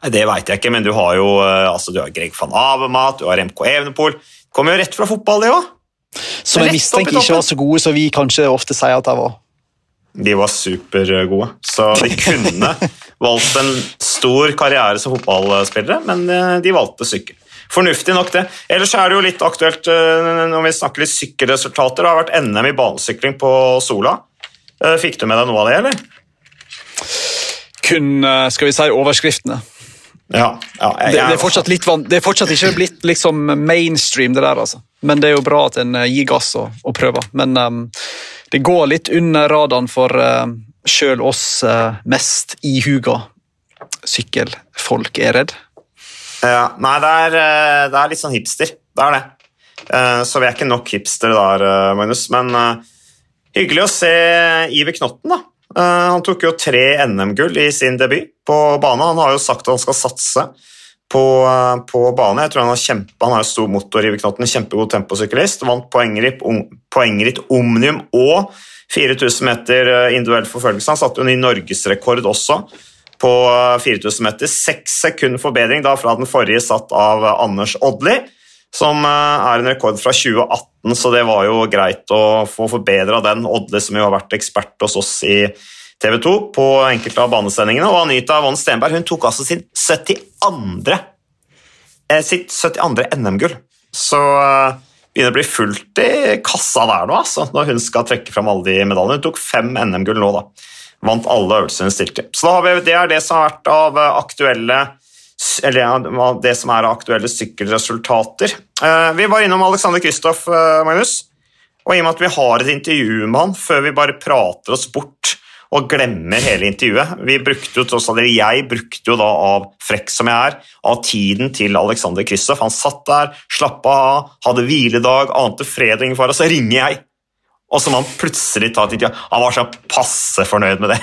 Nei, 0.00 0.10
Det 0.14 0.22
veit 0.30 0.48
jeg 0.48 0.62
ikke, 0.62 0.72
men 0.72 0.86
du 0.86 0.94
har 0.96 1.18
jo 1.18 1.26
eh, 1.42 1.68
altså, 1.68 1.92
du 1.92 2.00
har 2.00 2.14
Greg 2.14 2.32
van 2.38 2.54
Avemat, 2.56 3.20
du 3.20 3.28
har 3.28 3.42
MK 3.44 3.60
Evenepool. 3.68 4.16
Kommer 4.48 4.72
jo 4.72 4.80
rett 4.80 4.96
fra 4.96 5.08
fotball, 5.10 5.44
det 5.44 5.52
òg. 5.52 5.68
Som 6.40 6.64
jeg 6.64 6.78
mistenker 6.78 7.20
ikke 7.20 7.36
var 7.36 7.44
så 7.44 7.58
gode 7.60 7.82
som 7.84 7.92
vi 7.96 8.06
kanskje 8.12 8.48
ofte 8.48 8.76
sier 8.76 8.96
at 8.96 9.10
de 9.10 9.18
var. 9.20 9.36
De 10.12 10.34
var 10.36 10.50
supergode, 10.52 11.48
så 11.64 11.92
de 12.02 12.10
kunne 12.24 12.74
valgt 13.22 13.56
en 13.56 13.70
stor 14.02 14.52
karriere 14.58 15.00
som 15.00 15.14
fotballspillere, 15.16 16.02
men 16.08 16.26
eh, 16.28 16.56
de 16.64 16.74
valgte 16.74 17.08
sykkel. 17.08 17.38
Fornuftig 17.72 18.12
nok, 18.12 18.28
det. 18.34 18.42
Ellers 18.68 18.92
er 18.98 19.08
det 19.08 19.16
jo 19.16 19.24
litt 19.24 19.44
aktuelt 19.44 19.88
eh, 19.88 20.32
når 20.52 20.66
vi 20.66 20.74
snakker 20.76 21.04
litt 21.04 21.12
sykkelresultater. 21.14 22.04
Det 22.04 22.10
har 22.10 22.20
vært 22.20 22.34
NM 22.44 22.68
i 22.68 22.74
banesykling 22.76 23.38
på 23.40 23.52
Sola. 23.84 24.18
Fikk 24.98 25.20
du 25.20 25.28
med 25.30 25.38
deg 25.38 25.46
noe 25.46 25.62
av 25.62 25.68
det, 25.70 25.76
eller? 25.78 26.00
Kun, 27.86 28.24
skal 28.50 28.68
vi 28.68 28.74
si, 28.74 28.88
overskriftene. 28.90 29.60
Ja, 30.32 30.60
ja 30.80 30.90
jeg, 31.00 31.12
det, 31.12 31.18
det, 31.18 31.34
er 31.36 31.40
fortsatt 31.40 31.68
litt 31.68 31.86
det 32.08 32.18
er 32.18 32.24
fortsatt 32.24 32.52
ikke 32.54 32.72
blitt 32.76 33.04
liksom 33.06 33.52
mainstream, 33.66 34.34
det 34.36 34.44
der, 34.44 34.58
altså. 34.64 34.80
Men 35.04 35.20
det 35.20 35.30
er 35.30 35.36
jo 35.36 35.44
bra 35.44 35.66
at 35.68 35.80
en 35.82 35.96
eh, 35.98 36.08
gir 36.12 36.28
gass 36.30 36.54
og, 36.58 36.72
og 36.86 36.96
prøver. 36.96 37.26
Men 37.36 37.56
um, 37.58 37.82
det 38.52 38.60
går 38.64 38.86
litt 38.90 39.08
under 39.08 39.48
radaren 39.48 39.88
for 39.88 40.12
uh, 40.12 40.44
sjøl 40.84 41.22
oss 41.24 41.62
uh, 41.64 41.98
mest 42.04 42.58
ihuga 42.60 43.22
sykkelfolk, 44.04 45.18
er 45.18 45.36
redd. 45.38 45.54
Ja, 46.42 46.72
nei, 46.82 46.96
det 47.02 47.12
er, 47.24 47.36
det 47.92 47.98
er, 47.98 48.10
litt 48.10 48.20
sånn 48.20 48.34
hipster. 48.34 48.72
Det 48.74 49.04
er 49.04 49.14
det. 49.14 49.22
Så 50.26 50.40
vi 50.42 50.46
er 50.48 50.56
ikke 50.56 50.66
nok 50.66 50.90
hipstere 50.90 51.36
der, 51.36 51.94
Magnus. 51.98 52.24
Men 52.34 52.50
hyggelig 53.54 53.84
å 53.84 53.90
se 53.90 54.10
Iver 54.74 54.96
Knotten, 54.96 55.34
da. 55.36 55.38
Han 56.10 56.24
tok 56.26 56.46
jo 56.48 56.52
tre 56.58 56.82
NM-gull 57.06 57.54
i 57.62 57.68
sin 57.74 57.98
debut 58.00 58.32
på 58.46 58.58
bane. 58.82 59.06
Han 59.12 59.22
har 59.22 59.36
jo 59.36 59.42
sagt 59.42 59.68
at 59.68 59.74
han 59.74 59.82
skal 59.82 59.98
satse 59.98 60.46
på, 61.12 61.22
på 61.88 62.02
bane. 62.16 62.46
Jeg 62.46 62.54
tror 62.54 62.64
Han 62.64 62.72
har 62.72 62.82
kjempe, 62.82 63.16
han 63.20 63.34
har 63.36 63.46
stor 63.46 63.68
motor 63.70 64.06
i 64.06 64.12
knotten, 64.16 64.48
kjempegod 64.48 64.92
temposyklist. 64.94 65.66
Vant 65.68 65.90
poengritt, 65.92 66.40
poengritt 66.92 67.42
Omnium 67.52 68.04
og 68.16 68.52
4000 68.92 69.48
meter 69.48 69.90
eh, 69.92 70.16
individuell 70.16 70.48
forfølgelse. 70.48 70.92
Han 70.92 71.00
satte 71.00 71.22
jo 71.22 71.28
ny 71.28 71.36
norgesrekord 71.40 72.24
også 72.28 72.62
på 73.22 73.32
4000 73.84 74.08
eh, 74.08 74.24
meter. 74.28 74.50
Seks 74.50 75.00
sekunder 75.06 75.42
forbedring 75.42 75.84
da 75.84 75.94
fra 76.00 76.16
den 76.18 76.28
forrige 76.28 76.62
satt 76.64 76.92
av 76.96 77.24
Anders 77.34 77.76
Odli, 77.80 78.18
som 78.74 79.04
eh, 79.04 79.46
er 79.52 79.62
en 79.62 79.72
rekord 79.72 80.00
fra 80.00 80.14
2018, 80.16 80.96
så 80.98 81.12
det 81.14 81.24
var 81.28 81.46
jo 81.48 81.62
greit 81.72 82.12
å 82.12 82.22
få 82.48 82.68
forbedra 82.72 83.22
den. 83.24 83.46
Odli 83.48 83.80
som 83.84 84.00
jo 84.00 84.08
har 84.08 84.16
vært 84.16 84.36
ekspert 84.36 84.76
hos 84.84 84.98
oss 85.00 85.14
i 85.28 85.44
TV 86.02 86.18
2 86.18 86.34
på 86.54 86.64
enkelte 86.88 87.22
av 87.22 87.30
banesendingene. 87.30 87.88
Og 87.88 88.04
Anita 88.04 88.40
Von 88.42 88.58
Stenberg 88.58 88.96
hun 88.96 89.06
tok 89.06 89.28
altså 89.28 89.46
sin 89.46 89.62
72. 89.70 90.96
Eh, 92.10 92.22
sitt 92.26 92.50
72. 92.50 93.06
NM-gull. 93.20 93.54
Så 93.94 94.18
uh, 94.18 94.74
begynner 95.12 95.34
å 95.34 95.36
bli 95.36 95.46
fullt 95.46 96.00
i 96.02 96.38
kassa 96.44 96.86
der 96.88 97.08
nå, 97.08 97.18
altså, 97.20 97.44
når 97.52 97.74
hun 97.74 97.82
skal 97.82 98.06
trekke 98.08 98.32
fram 98.34 98.48
alle 98.50 98.66
de 98.66 98.78
medaljene. 98.88 99.20
Hun 99.20 99.26
tok 99.28 99.40
fem 99.40 99.70
NM-gull 99.76 100.18
nå, 100.22 100.32
da. 100.34 100.46
Vant 101.06 101.28
alle 101.30 101.62
øvelsene 101.62 101.90
hun 101.90 101.94
stilte. 101.94 102.26
Så 102.38 102.54
vi, 102.64 102.74
det 102.86 102.96
er 102.98 103.10
det 103.10 103.20
som 103.22 103.38
har 103.38 103.50
vært 103.50 103.72
av 103.72 104.00
eh, 104.00 104.18
aktuelle 104.22 104.82
eller 105.66 106.04
det 106.38 106.52
som 106.54 106.70
er 106.70 106.86
aktuelle 106.86 107.26
sykkelresultater. 107.26 108.52
Vi 109.18 109.24
var 109.26 109.42
innom 109.42 109.64
Alexander 109.66 109.98
Kristoff, 109.98 110.44
Magnus. 110.86 111.16
Og 111.82 111.96
i 111.96 111.98
og 111.98 112.06
med 112.06 112.12
at 112.12 112.22
vi 112.22 112.30
har 112.36 112.62
et 112.62 112.70
intervju 112.70 113.26
med 113.26 113.40
han 113.40 113.54
før 113.58 113.82
vi 113.88 113.94
bare 113.96 114.14
prater 114.22 114.76
oss 114.76 114.86
bort 114.94 115.32
og 115.72 115.88
glemmer 115.88 116.42
hele 116.44 116.68
intervjuet. 116.68 117.14
Vi 117.24 117.38
brukte 117.44 117.80
jo 117.80 118.02
Jeg 118.28 118.66
brukte 118.68 119.10
jo 119.10 119.16
da 119.16 119.28
av 119.52 119.70
frekk 119.80 120.10
som 120.12 120.28
jeg 120.28 120.52
er, 120.52 120.58
av 120.84 121.02
tiden 121.02 121.52
til 121.52 121.76
Alexander 121.76 122.22
Kristoff. 122.22 122.60
Han 122.60 122.70
satt 122.70 123.06
der, 123.06 123.32
slappa 123.48 123.88
av, 123.88 124.30
hadde 124.44 124.66
hviledag, 124.68 125.32
ante 125.32 125.64
fred 125.64 125.98
og 125.98 126.04
ingen 126.04 126.18
fare. 126.18 126.36
Så 126.36 126.50
ringer 126.50 126.76
jeg 126.76 127.02
og 127.72 127.80
så 127.80 127.88
må 127.88 128.02
han 128.02 128.16
plutselig 128.20 128.68
ta 128.76 128.84
et 128.84 128.98
intervju. 128.98 129.16
Han 129.32 129.42
var 129.46 129.54
så 129.56 129.64
passe 129.88 130.44
fornøyd 130.44 130.82
med 130.82 130.92
det. 130.92 131.00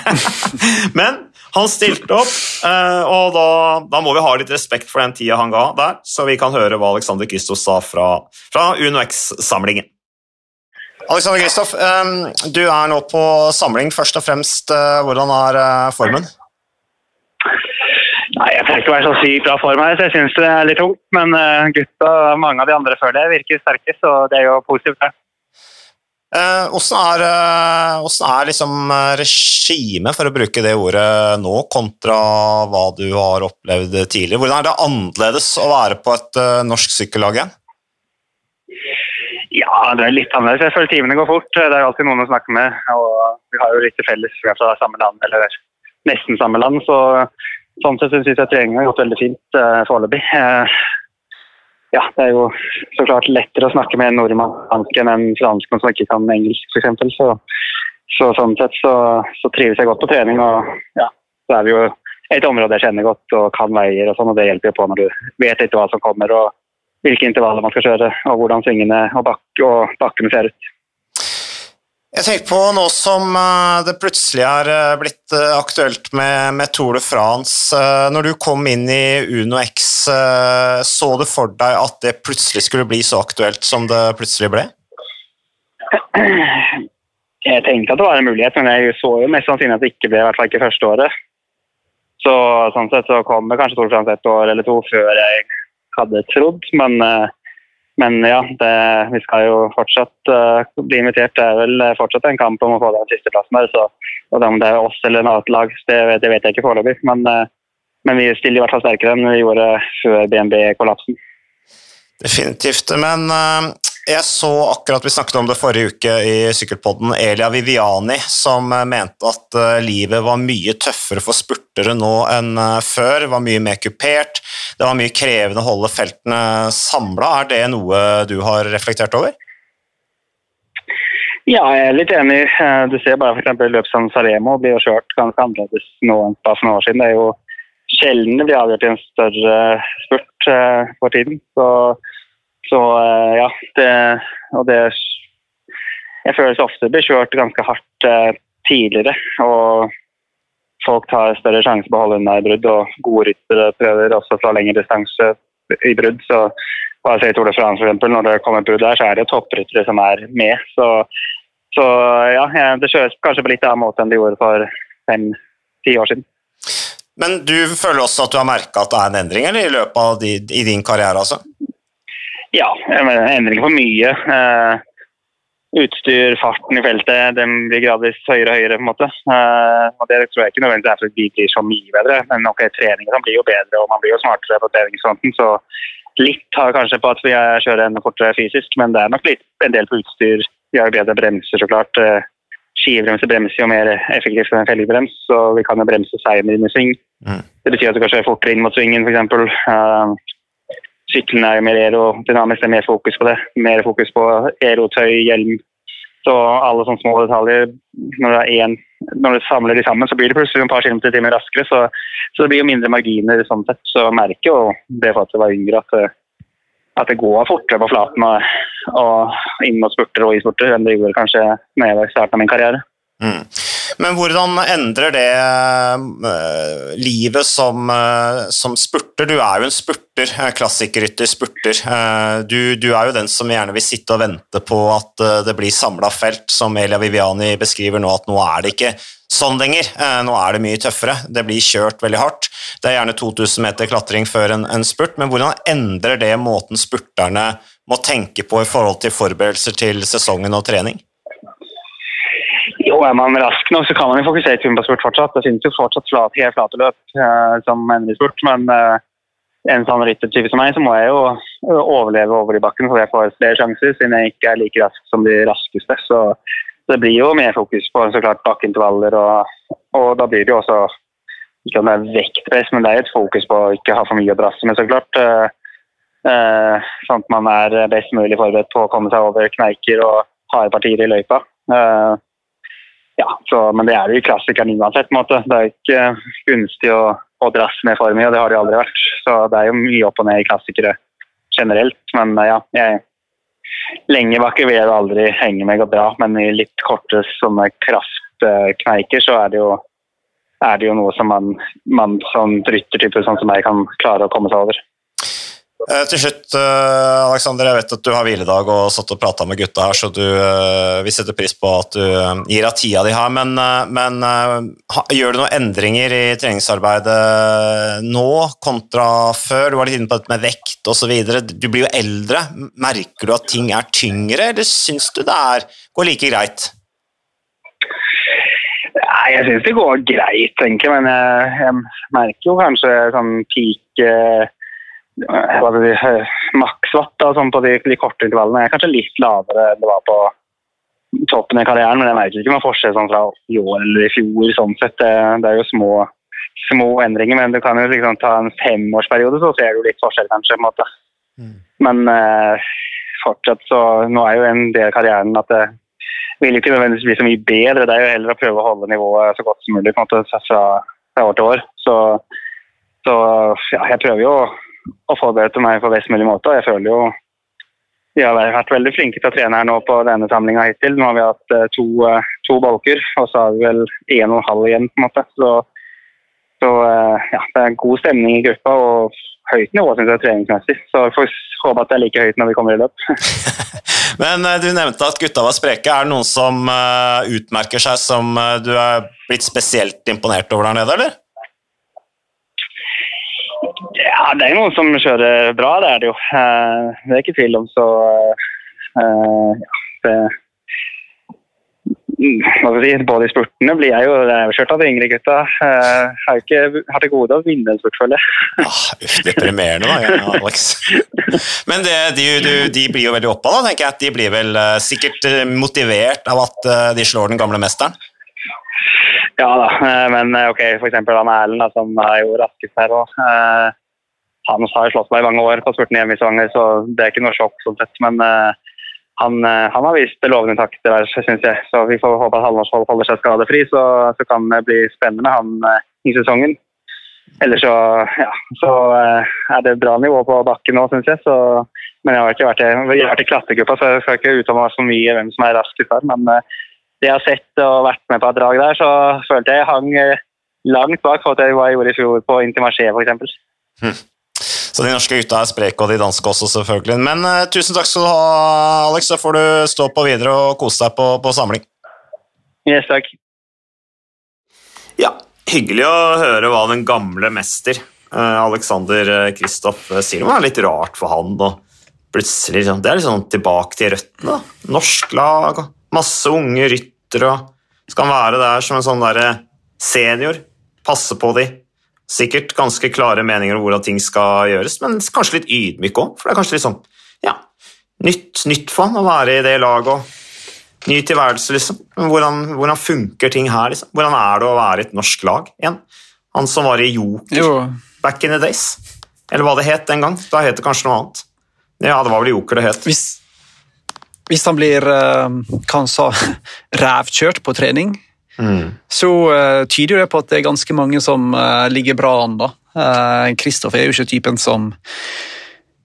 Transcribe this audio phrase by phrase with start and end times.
[0.98, 1.24] Men
[1.56, 2.34] han stilte opp,
[2.66, 3.46] eh, og da,
[3.90, 6.54] da, må vi ha litt respekt for den tida han ga der, så vi kan
[6.54, 8.10] høre hva Alexander Kristoff sa fra,
[8.54, 9.90] fra UnoX-samlingen.
[11.10, 12.10] Alexander Kristoff, eh,
[12.54, 13.22] du er nå på
[13.54, 13.90] samling.
[13.90, 15.58] Først og fremst, eh, hvordan er
[15.96, 16.28] formen?
[18.38, 20.68] Nei, Jeg trenger ikke være så sykt bra for meg, så jeg syns det er
[20.68, 21.00] litt tungt.
[21.12, 21.34] Men
[21.74, 25.00] gutta, mange av de andre før det, virker sterke, så det er jo positivt.
[25.02, 25.10] det.
[26.30, 27.24] Hvordan er,
[28.04, 32.20] hvordan er liksom regimet, for å bruke det ordet nå, kontra
[32.70, 34.38] hva du har opplevd tidligere?
[34.38, 36.40] Hvordan er det annerledes å være på et
[36.70, 37.52] norsk sykkellag igjen?
[39.70, 40.66] Ja, det er litt annerledes.
[40.66, 41.50] Jeg føler timene går fort.
[41.54, 42.74] Det er alltid noen å snakke med.
[42.90, 44.38] og Vi har jo litt til felles.
[44.42, 45.46] Vi er fra samme land, eller
[46.10, 46.82] nesten samme land.
[46.88, 46.98] så
[47.80, 50.18] Sånn sett syns jeg treninga har gått veldig fint uh, foreløpig
[51.90, 52.44] ja, det er jo
[52.94, 56.76] så klart lettere å snakke med en nordmann enn en fransk som ikke kan engelsk,
[56.76, 57.16] f.eks.
[57.16, 57.32] Så,
[58.18, 58.92] så sånn sett så,
[59.40, 60.38] så, trives jeg godt på trening.
[60.38, 61.08] og ja,
[61.50, 61.82] så er vi jo
[62.30, 64.86] et område jeg kjenner godt og kan veier og sånn, og det hjelper jo på
[64.86, 65.06] når du
[65.42, 66.52] vet litt hva som kommer og
[67.06, 70.70] hvilke intervaller man skal kjøre og hvordan svingene og, bak og bakkene ser ut.
[72.10, 76.72] Jeg tenker på nå som eh, det plutselig er eh, blitt eh, aktuelt med, med,
[76.74, 77.70] Tour de France.
[78.10, 79.86] Når du kom inn i Uno X,
[80.90, 84.64] så du for deg at det plutselig skulle bli så aktuelt som det plutselig ble?
[87.46, 89.92] Jeg tenkte at det var en mulighet, men jeg så jo mest sannsynlig at det
[89.94, 91.20] ikke ble, i hvert fall ikke første året.
[92.24, 92.34] Så
[92.74, 95.46] sånn sett så kommer kanskje Tour de France et år eller to før jeg
[95.98, 96.98] hadde trodd, men
[98.00, 101.34] men ja, det, vi skal jo fortsatt uh, bli invitert.
[101.36, 103.66] Det er vel fortsatt en kamp om å få den siste plassen der.
[103.74, 103.82] Så,
[104.32, 106.94] og om det er oss eller et annet lag, det, det vet jeg ikke foreløpig.
[107.04, 107.26] Men,
[108.08, 109.66] men, vi stiller i hvert fall sterkere enn vi gjorde
[109.98, 111.18] før BNB-kollapsen.
[112.24, 112.94] Definitivt.
[113.04, 113.28] Men
[114.08, 118.86] jeg så akkurat, vi snakket om det forrige uke i Sykkelpodden, Elia Viviani som eh,
[118.88, 123.28] mente at eh, livet var mye tøffere for spurtere nå enn eh, før.
[123.34, 124.40] Var mye mer kupert,
[124.78, 126.40] det var mye krevende å holde feltene
[126.74, 127.30] samla.
[127.42, 129.36] Er det noe du har reflektert over?
[131.44, 132.44] Ja, jeg er litt enig.
[132.92, 133.64] Du ser bare f.eks.
[133.74, 137.02] løp som Saremo blir jo kjørt ganske annerledes nå enn for noen år siden.
[137.02, 137.30] Det er jo
[138.00, 139.56] sjelden det blir avgjort i en større
[140.06, 140.50] spurt
[141.00, 141.40] for tiden.
[141.58, 141.66] Så
[142.70, 143.92] så eh, ja, det,
[144.58, 144.78] og det
[146.26, 148.36] Jeg føler så ofte blir kjørt ganske hardt eh,
[148.68, 149.14] tidligere.
[149.42, 149.90] Og
[150.84, 154.38] folk tar større sjanse på å holde unna i brudd, og gode ryttere prøver også
[154.42, 155.32] fra lengre distanse
[155.88, 156.20] i brudd.
[156.28, 156.42] Så
[157.06, 159.86] bare se Tour de France, eksempel, når det kommer brudd der, så er det toppryttere
[159.86, 160.60] som er med.
[160.76, 160.88] Så,
[161.76, 161.86] så
[162.36, 162.46] ja,
[162.80, 164.66] det kjøres kanskje på litt annen måte enn det gjorde for
[165.10, 166.26] fem-ti år siden.
[167.20, 169.72] Men du føler også at du har merka at det er en endring eller, i
[169.72, 171.20] løpet av de, i din karriere?
[171.20, 171.40] altså?
[172.56, 174.14] Ja, endringer for mye.
[174.26, 174.80] Uh,
[175.80, 178.78] utstyr, farten i feltet, den blir gradvis høyere og høyere.
[178.78, 179.10] på en måte.
[179.30, 182.50] Uh, og Det tror jeg ikke nødvendigvis er fordi vi blir så mye bedre, men
[182.50, 185.36] ok, treningen blir jo bedre og man blir jo smartere på treningsfronten.
[185.38, 185.56] så
[186.18, 187.30] Litt har kanskje på at vi
[187.64, 190.42] kjører enda fortere fysisk, men det er nok litt, en del på utstyr.
[190.74, 191.94] Vi har jo bedre bremser, så klart.
[191.96, 192.20] Uh,
[193.30, 196.92] bremser jo mer effektivt enn felgbrems, så vi kan jo bremse seinere inn i sving.
[197.26, 197.42] Mm.
[197.64, 200.26] Det betyr at du kan kjøre fortere inn mot svingen, f.eks.
[201.10, 203.36] Sykkelen er mer aerodynamisk, det er mer fokus på det.
[203.58, 204.26] Mer fokus på
[204.62, 205.58] aerotøy, hjelm.
[206.26, 207.70] Så alle sånne små detaljer
[208.20, 208.74] Når, en,
[209.24, 211.64] når du samler de sammen, så blir det plutselig et par kilometer i timen raskere.
[211.68, 211.80] Så,
[212.34, 213.80] så, det blir jo mindre marginer sånn sett.
[213.88, 214.58] Så jeg merker jo
[215.02, 216.46] det for at jeg var yngre, at,
[217.00, 218.52] at det går fortere på flaten og,
[219.00, 221.46] og inn mot spurter og i spurter enn det gjorde kanskje
[221.80, 222.84] når jeg var i starten av min karriere.
[223.24, 223.42] Mm.
[224.00, 229.28] Men hvordan endrer det uh, livet som, uh, som, spurter?
[229.28, 231.82] Du er jo en spurter, uh, klassikerrytter, spurter.
[232.48, 235.74] Du, du, er jo den som gjerne vil sitte og vente på at det blir
[235.74, 238.94] samla felt, som Elia Viviani beskriver nå, at nå er det ikke
[239.30, 239.92] sånn lenger.
[240.26, 241.18] Nå er det mye tøffere.
[241.28, 242.48] Det blir kjørt veldig hardt.
[242.80, 246.80] Det er gjerne 2000 meter klatring før en, en spurt, men hvordan endrer det måten
[246.80, 247.52] spurterne
[247.90, 250.98] må tenke på i forhold til forberedelser til sesongen og trening?
[253.00, 255.32] Jo, er man rask nok, så kan man jo fokusere kun på spurt fortsatt.
[255.32, 258.98] Det finnes jo fortsatt flat, helt flate løp eh, som ender i spurt, men eh,
[259.72, 263.00] en sånn ryttertype som meg, så må jeg jo eh, overleve over i bakken, så
[263.00, 265.98] jeg får flere sjanser, siden jeg ikke er like rask som de raskeste.
[266.10, 266.20] Så
[266.92, 270.60] det blir jo mer fokus på så klart bakkeintervaller, og, og da blir det jo
[270.60, 270.82] også
[271.70, 274.20] ikke om det er vektpress, men det er et fokus på å ikke ha for
[274.20, 275.24] mye å drasse med, så klart.
[276.28, 280.26] Eh, sånn at man er best mulig forberedt på å komme seg over kneiker og
[280.52, 281.46] harde partier i løypa.
[281.72, 282.18] Eh,
[283.20, 285.10] ja, så, men det er jo klassikeren uansett.
[285.14, 285.42] måte.
[285.50, 286.06] Det er ikke
[286.48, 289.04] gunstig å, å drasse med for mye, og det har det aldri vært.
[289.26, 290.96] Så det er jo mye opp og ned i klassikere
[291.56, 292.00] generelt.
[292.16, 293.02] Men ja, jeg,
[294.12, 299.24] lenge bak vil jeg aldri henge meg og bra, men i litt korte sånne kraftkneiker
[299.24, 299.72] så er det jo,
[300.64, 301.52] er det jo noe som man,
[301.90, 304.80] man som ryttertype sånn som jeg, kan klare å komme seg over.
[305.80, 309.46] Eh, til slutt, Aleksander, Alexander, jeg vet at du har hviledag og satt og prata
[309.48, 312.02] med gutta her, så du, eh, vi setter pris på at du
[312.52, 313.30] gir av tida di her.
[313.32, 313.54] Men,
[313.88, 314.20] men
[315.16, 318.26] gjør du noen endringer i treningsarbeidet nå
[318.60, 319.72] kontra før?
[319.72, 321.16] Du var litt inne på dette med vekt osv.
[321.48, 322.44] Du blir jo eldre.
[322.76, 325.66] Merker du at ting er tyngre, eller syns du det er,
[325.96, 326.70] går like greit?
[329.00, 333.36] Nei, jeg syns det går greit, tenker jeg, men jeg, jeg merker jo kanskje sånn
[333.48, 334.08] peak
[336.60, 340.18] makswatt sånn på de, de, korte intervallene er kanskje litt lavere enn det var på
[341.30, 344.12] toppen i karrieren, men jeg merker ikke noen forskjell sånn fra i år eller i
[344.14, 344.52] fjor.
[344.54, 344.94] sånn sett.
[345.02, 345.10] Det,
[345.42, 345.90] det er jo små,
[346.68, 350.30] små, endringer, men du kan jo liksom ta en femårsperiode, så ser du litt forskjell,
[350.30, 350.54] kanskje.
[350.54, 350.86] på en måte.
[351.42, 351.56] Mm.
[351.86, 352.70] Men eh,
[353.24, 353.80] fortsatt så
[354.12, 355.64] Nå er jo en del av karrieren at det
[356.40, 357.86] vil ikke nødvendigvis bli så mye bedre.
[357.88, 360.08] Det er jo heller å prøve å holde nivået så godt som mulig på en
[360.08, 360.62] måte fra,
[361.12, 361.64] fra år til år.
[361.84, 361.94] Så,
[363.04, 363.16] så
[363.74, 364.34] ja, jeg prøver jo
[365.10, 366.50] og forberedte meg på best mulig måte.
[366.50, 367.00] og jeg føler jo
[368.18, 370.96] vi har vært veldig flinke til å trene her nå på denne samlinga hittil.
[370.98, 373.84] Nå har vi hatt eh, to, eh, to bolker, og så har vi vel
[374.16, 374.88] én og en halv igjen.
[374.90, 375.24] på en måte.
[375.38, 375.50] Så,
[376.64, 379.20] så eh, ja, det er god stemning i gruppa og
[379.52, 380.76] høyt nivå synes jeg, treningsmessig.
[380.90, 383.06] Så vi får håpe at det er like høyt når vi kommer i løp.
[384.22, 385.94] Men du nevnte at gutta var spreke.
[385.94, 390.98] Er det noen som utmerker seg som du er blitt spesielt imponert over der nede,
[390.98, 391.14] eller?
[394.30, 396.12] Ja, det er noen som kjører bra, det er det jo.
[396.38, 397.86] Eh, det er ikke tvil om, så
[398.94, 400.12] uh, ja, det,
[402.14, 402.44] mm,
[403.08, 404.20] Både i spurtene blir jeg jo
[404.54, 405.40] kjørt av de yngre gutta.
[405.58, 408.36] Uh, har ikke har til gode å vinne en spurt, føler jeg.
[408.68, 410.68] Ah, uff, deprimerende da, ja, Alex.
[411.66, 413.98] Men det, de, de, de, blir jo veldig oppa, da, tenker jeg.
[414.04, 417.98] De blir vel uh, sikkert motivert av at de slår den gamle mesteren?
[419.40, 419.68] Ja da,
[420.12, 421.02] men ok, f.eks.
[421.02, 423.20] han Erlend, som er jo raskest her òg
[424.48, 427.12] han har slått meg i mange år på spurten hjemme i Stavanger, så det er
[427.12, 427.56] ikke noe sjokk.
[427.64, 428.52] sånn sett, Men uh,
[429.20, 431.60] han, uh, han, har vist lovende takter der, syns jeg.
[431.68, 433.84] Så vi får håpe at Halvorsvold holder seg skadefri, så,
[434.16, 436.56] så, kan det bli spennende med han uh, i sesongen.
[437.44, 437.74] Ellers så,
[438.20, 438.70] ja, så
[439.54, 441.20] er det bra nivå på bakken nå, syns jeg.
[441.24, 441.36] Så,
[442.04, 444.64] men jeg har ikke vært, jeg har vært i klatregruppa, så jeg skal ikke uttale
[444.64, 446.08] meg så mye hvem som er raskest der.
[446.10, 448.90] Men det jeg har sett og vært med på et drag der, så
[449.28, 449.92] følte jeg jeg hang
[450.68, 454.02] langt bak at jeg gjorde i fjor på Intimarché f.eks.
[454.70, 456.98] Så de norske gutta er spreke, og de danske også, selvfølgelig.
[457.02, 459.10] Men uh, tusen takk skal du ha, Alex.
[459.10, 461.64] Så får du stå på videre og kose deg på, på samling.
[462.68, 463.08] Yes, takk.
[465.00, 465.14] Ja,
[465.50, 467.80] hyggelig å høre hva den gamle mester
[468.12, 470.22] uh, Alexander eh, Kristoff sier.
[470.22, 471.34] Det var litt rart for han.
[471.40, 471.60] og
[472.12, 474.40] plutselig, liksom, Det er sånn tilbake til røttene.
[474.70, 477.32] Norsk lag, masse unge ryttere.
[477.90, 479.20] Skal han være der som en sånn der
[479.80, 480.40] senior?
[480.86, 481.46] Passe på de,
[482.10, 486.16] Sikkert ganske klare meninger om hvordan ting skal gjøres, men kanskje litt ydmyk òg.
[486.18, 486.80] For det er kanskje litt sånn
[487.26, 487.36] ja,
[488.06, 491.78] nytt, nytt for han å være i det laget og ny tilværelse, liksom.
[492.00, 493.92] Hvordan, hvordan funker ting her, liksom?
[493.94, 495.80] Hvordan er det å være i et norsk lag igjen?
[496.38, 497.54] Han som var i Joker jo.
[498.02, 498.78] back in the days.
[499.30, 500.18] Eller hva det het den gang.
[500.30, 501.24] Da het det kanskje noe annet.
[501.84, 502.86] Ja, det var vel Joker det het.
[502.86, 503.20] Hvis,
[504.30, 506.10] hvis han blir, eh, hva han sa,
[506.82, 507.94] rævkjørt på trening
[508.38, 508.70] Mm.
[508.88, 512.38] så uh, tyder det på at det er ganske mange som uh, ligger bra an.
[512.40, 512.52] da.
[513.40, 514.70] Kristoff uh, er jo ikke typen som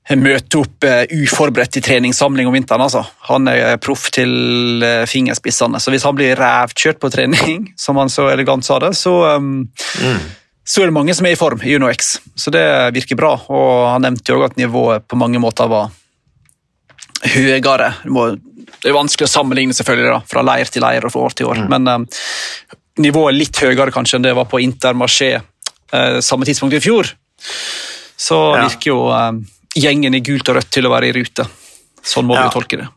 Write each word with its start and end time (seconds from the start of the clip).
møter 0.05 0.61
opp 0.61 0.85
uforberedt 1.09 1.79
i 1.79 1.81
treningssamling 1.81 2.45
om 2.45 2.53
vinteren. 2.53 2.83
altså. 2.85 3.01
Han 3.25 3.49
er 3.49 3.79
proff 3.81 4.11
til 4.13 4.85
fingerspissene, 5.09 5.81
så 5.81 5.89
hvis 5.89 6.05
han 6.05 6.13
blir 6.13 6.37
rævkjørt 6.37 6.99
på 7.01 7.09
trening, 7.09 7.71
som 7.83 7.97
han 7.97 8.13
så 8.13 8.27
elegant 8.29 8.67
sa 8.67 8.77
det, 8.83 8.93
så, 8.99 9.15
um, 9.33 9.65
mm. 9.65 10.19
så 10.61 10.83
er 10.83 10.91
det 10.91 10.97
mange 10.99 11.15
som 11.17 11.25
er 11.25 11.33
i 11.33 11.39
form 11.39 11.65
i 11.65 11.73
UnoX. 11.73 12.19
Så 12.37 12.53
det 12.53 12.67
virker 12.93 13.17
bra. 13.17 13.33
Og 13.49 13.89
han 13.95 14.05
nevnte 14.05 14.37
jo 14.37 14.45
at 14.45 14.61
nivået 14.61 15.09
på 15.09 15.17
mange 15.17 15.41
måter 15.41 15.73
var 15.73 15.89
høyere. 17.33 17.91
Det 18.05 18.89
er 18.89 18.95
vanskelig 18.95 19.27
å 19.27 19.31
sammenligne 19.31 19.75
selvfølgelig 19.75 20.11
da, 20.11 20.21
fra 20.29 20.43
leir 20.45 20.71
til 20.71 20.85
leir 20.85 21.07
og 21.07 21.13
fra 21.13 21.25
år 21.27 21.37
til 21.37 21.49
år, 21.51 21.63
mm. 21.63 21.71
men 21.73 21.91
um, 21.91 22.07
nivået 23.01 23.33
er 23.33 23.39
litt 23.39 23.61
høyere 23.63 23.93
kanskje 23.93 24.19
enn 24.19 24.27
det 24.27 24.35
var 24.37 24.49
på 24.51 24.61
Intermarché 24.63 25.31
uh, 25.39 26.19
samme 26.23 26.47
tidspunkt 26.47 26.77
i 26.77 26.83
fjor. 26.83 27.09
Så 28.15 28.37
ja. 28.55 28.65
virker 28.67 28.91
jo 28.91 28.99
um, 29.11 29.41
gjengen 29.75 30.15
i 30.15 30.23
gult 30.25 30.51
og 30.51 30.59
rødt 30.59 30.71
til 30.73 30.87
å 30.87 30.93
være 30.93 31.09
i 31.09 31.15
rute. 31.17 31.47
Sånn 32.05 32.27
må 32.29 32.37
ja. 32.37 32.45
vi 32.45 32.55
tolke 32.55 32.79
det. 32.83 32.91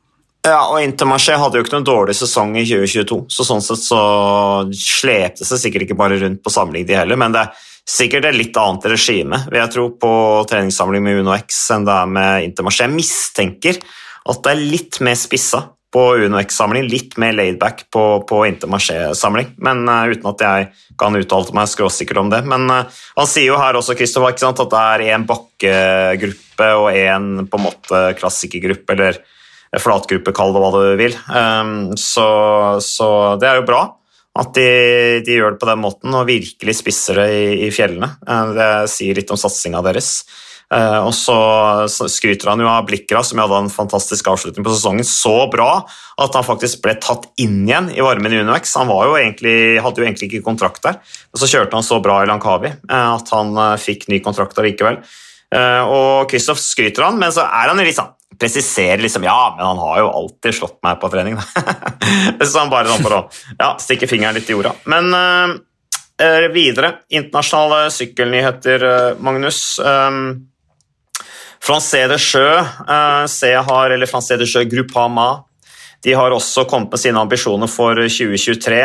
Ja, 0.47 0.61
og 0.71 0.81
Intermarché 0.81 1.35
hadde 1.37 1.59
jo 1.59 1.65
ikke 1.65 1.75
noen 1.75 1.89
dårlig 1.89 2.15
sesong 2.17 2.55
i 2.57 2.63
2022, 2.65 3.25
så 3.33 3.45
sånn 3.45 3.65
sett 3.65 3.83
så 3.83 4.03
slepte 4.71 5.45
seg 5.45 5.61
sikkert 5.61 5.89
ikke 5.89 5.99
bare 5.99 6.21
rundt 6.21 6.41
på 6.45 6.53
samling, 6.53 6.87
de 6.89 6.97
heller, 6.97 7.19
men 7.21 7.35
det 7.35 7.43
er 7.43 7.67
sikkert 7.89 8.29
et 8.29 8.37
litt 8.37 8.57
annet 8.61 8.85
regime 8.93 9.41
vil 9.49 9.61
jeg 9.63 9.73
tro, 9.75 9.87
på 9.97 10.13
treningssamling 10.49 11.05
med 11.05 11.23
Uno 11.23 11.35
X 11.37 11.63
enn 11.75 11.87
det 11.89 11.95
er 11.95 12.13
med 12.13 12.47
Intermarché. 12.51 12.87
Jeg 12.87 12.95
mistenker 12.95 13.81
at 14.29 14.45
det 14.45 14.53
er 14.53 14.71
litt 14.77 15.01
mer 15.05 15.17
spissa 15.19 15.65
på 15.93 16.03
UnoX-samling, 16.21 16.85
litt 16.91 17.17
mer 17.21 17.33
laidback 17.33 17.87
på, 17.93 18.03
på 18.29 18.43
Intermarché-samling. 18.51 19.55
Men 19.65 19.87
uh, 19.89 20.05
uten 20.13 20.29
at 20.29 20.45
jeg 20.45 20.69
kan 21.01 21.17
uttale 21.17 21.57
meg 21.57 21.71
skråsikker 21.73 22.21
om 22.21 22.29
det. 22.33 22.43
Men 22.49 22.69
uh, 22.69 23.01
han 23.17 23.31
sier 23.31 23.49
jo 23.49 23.61
her 23.61 23.79
også 23.79 23.97
Kristoffer, 23.97 24.37
at 24.37 24.61
det 24.61 24.83
er 24.83 25.07
én 25.15 25.25
bakkegruppe 25.29 26.71
og 26.77 26.91
én 26.93 27.31
på 27.49 27.61
en 27.61 27.67
måte 27.71 28.03
klassikergruppe, 28.21 28.97
eller 28.99 29.23
flatgruppe, 29.81 30.33
kall 30.37 30.53
det 30.55 30.63
hva 30.65 30.73
du 30.77 30.83
vil. 31.01 31.17
Um, 31.29 31.79
så, 32.01 32.29
så, 32.85 33.09
det 33.41 33.49
er 33.49 33.63
jo 33.63 33.69
bra 33.69 33.87
at 34.39 34.53
de, 34.55 34.69
de, 35.27 35.35
gjør 35.41 35.57
det 35.57 35.61
på 35.61 35.67
den 35.67 35.81
måten 35.83 36.15
og 36.15 36.29
virkelig 36.29 36.77
spisser 36.79 37.19
det 37.19 37.29
i, 37.33 37.49
i 37.67 37.73
fjellene. 37.75 38.13
Uh, 38.29 38.53
det 38.57 38.69
sier 38.93 39.17
litt 39.17 39.33
om 39.33 39.41
satsinga 39.41 39.81
deres. 39.89 40.19
Uh, 40.69 41.07
og 41.07 41.15
så, 41.17 41.35
skryter 42.13 42.51
han 42.51 42.61
jo 42.61 42.69
av 42.69 42.85
Blikra, 42.89 43.23
som 43.25 43.41
hadde 43.41 43.57
en 43.63 43.71
fantastisk 43.73 44.27
avslutning 44.29 44.67
på 44.67 44.75
sesongen, 44.75 45.07
så 45.07 45.47
bra 45.49 45.71
at 46.21 46.35
han 46.37 46.45
faktisk 46.45 46.83
ble 46.85 46.93
tatt 47.01 47.25
inn 47.41 47.63
igjen 47.63 47.89
i 47.95 48.05
varmen 48.05 48.35
i 48.35 48.43
Univex. 48.43 48.75
Han 48.77 48.93
jo 48.93 49.17
egentlig, 49.17 49.79
hadde 49.81 50.03
jo 50.03 50.05
egentlig 50.05 50.29
ikke 50.29 50.45
kontrakt 50.45 50.85
der, 50.85 50.99
men 51.01 51.41
så 51.41 51.49
kjørte 51.49 51.79
han 51.79 51.87
så 51.87 52.03
bra 52.05 52.21
i 52.21 52.29
Lankavi 52.29 52.75
uh, 52.75 53.15
at 53.15 53.33
han 53.33 53.55
uh, 53.57 53.79
fikk 53.81 54.11
ny 54.13 54.21
kontrakt 54.25 54.61
likevel. 54.61 55.01
og 55.49 56.29
Kristoff 56.29 56.59
skryter 56.61 57.07
han, 57.07 57.17
men 57.17 57.33
så 57.33 57.47
er 57.47 57.71
han 57.71 57.81
litt 57.81 57.97
sånn 57.97 58.13
presiserer 58.39 59.01
liksom 59.01 59.25
Ja, 59.25 59.55
men 59.57 59.65
han 59.65 59.81
har 59.81 60.03
jo 60.03 60.11
alltid 60.13 60.55
slått 60.55 60.77
meg 60.85 60.99
på 61.01 61.09
trening. 61.11 61.39
så 62.45 62.61
han 62.61 62.69
bare 62.71 62.91
sånn 62.91 63.07
for 63.07 63.17
å 63.17 63.23
ja, 63.57 63.71
stikke 63.81 64.07
fingeren 64.11 64.37
litt 64.37 64.51
i 64.51 64.55
jorda. 64.55 64.75
Men 64.93 65.09
videre, 66.53 66.93
internasjonale 67.09 67.89
sykkelnyheter, 67.95 68.85
Magnus. 69.25 69.63
Um, 69.81 70.49
Francais 71.65 72.09
de 72.11 72.19
Sjø 72.23 72.47
uh, 72.47 73.65
har, 73.69 73.91
eller 73.91 74.11
Francais 74.11 74.41
de 74.41 74.47
Sjø 74.49 74.65
Groupama 74.71 75.45
de 76.07 76.15
har 76.15 76.31
også 76.31 76.67
kommet 76.71 76.93
med 76.95 77.03
sine 77.03 77.21
ambisjoner 77.21 77.71
for 77.71 77.99
2023. 77.99 78.83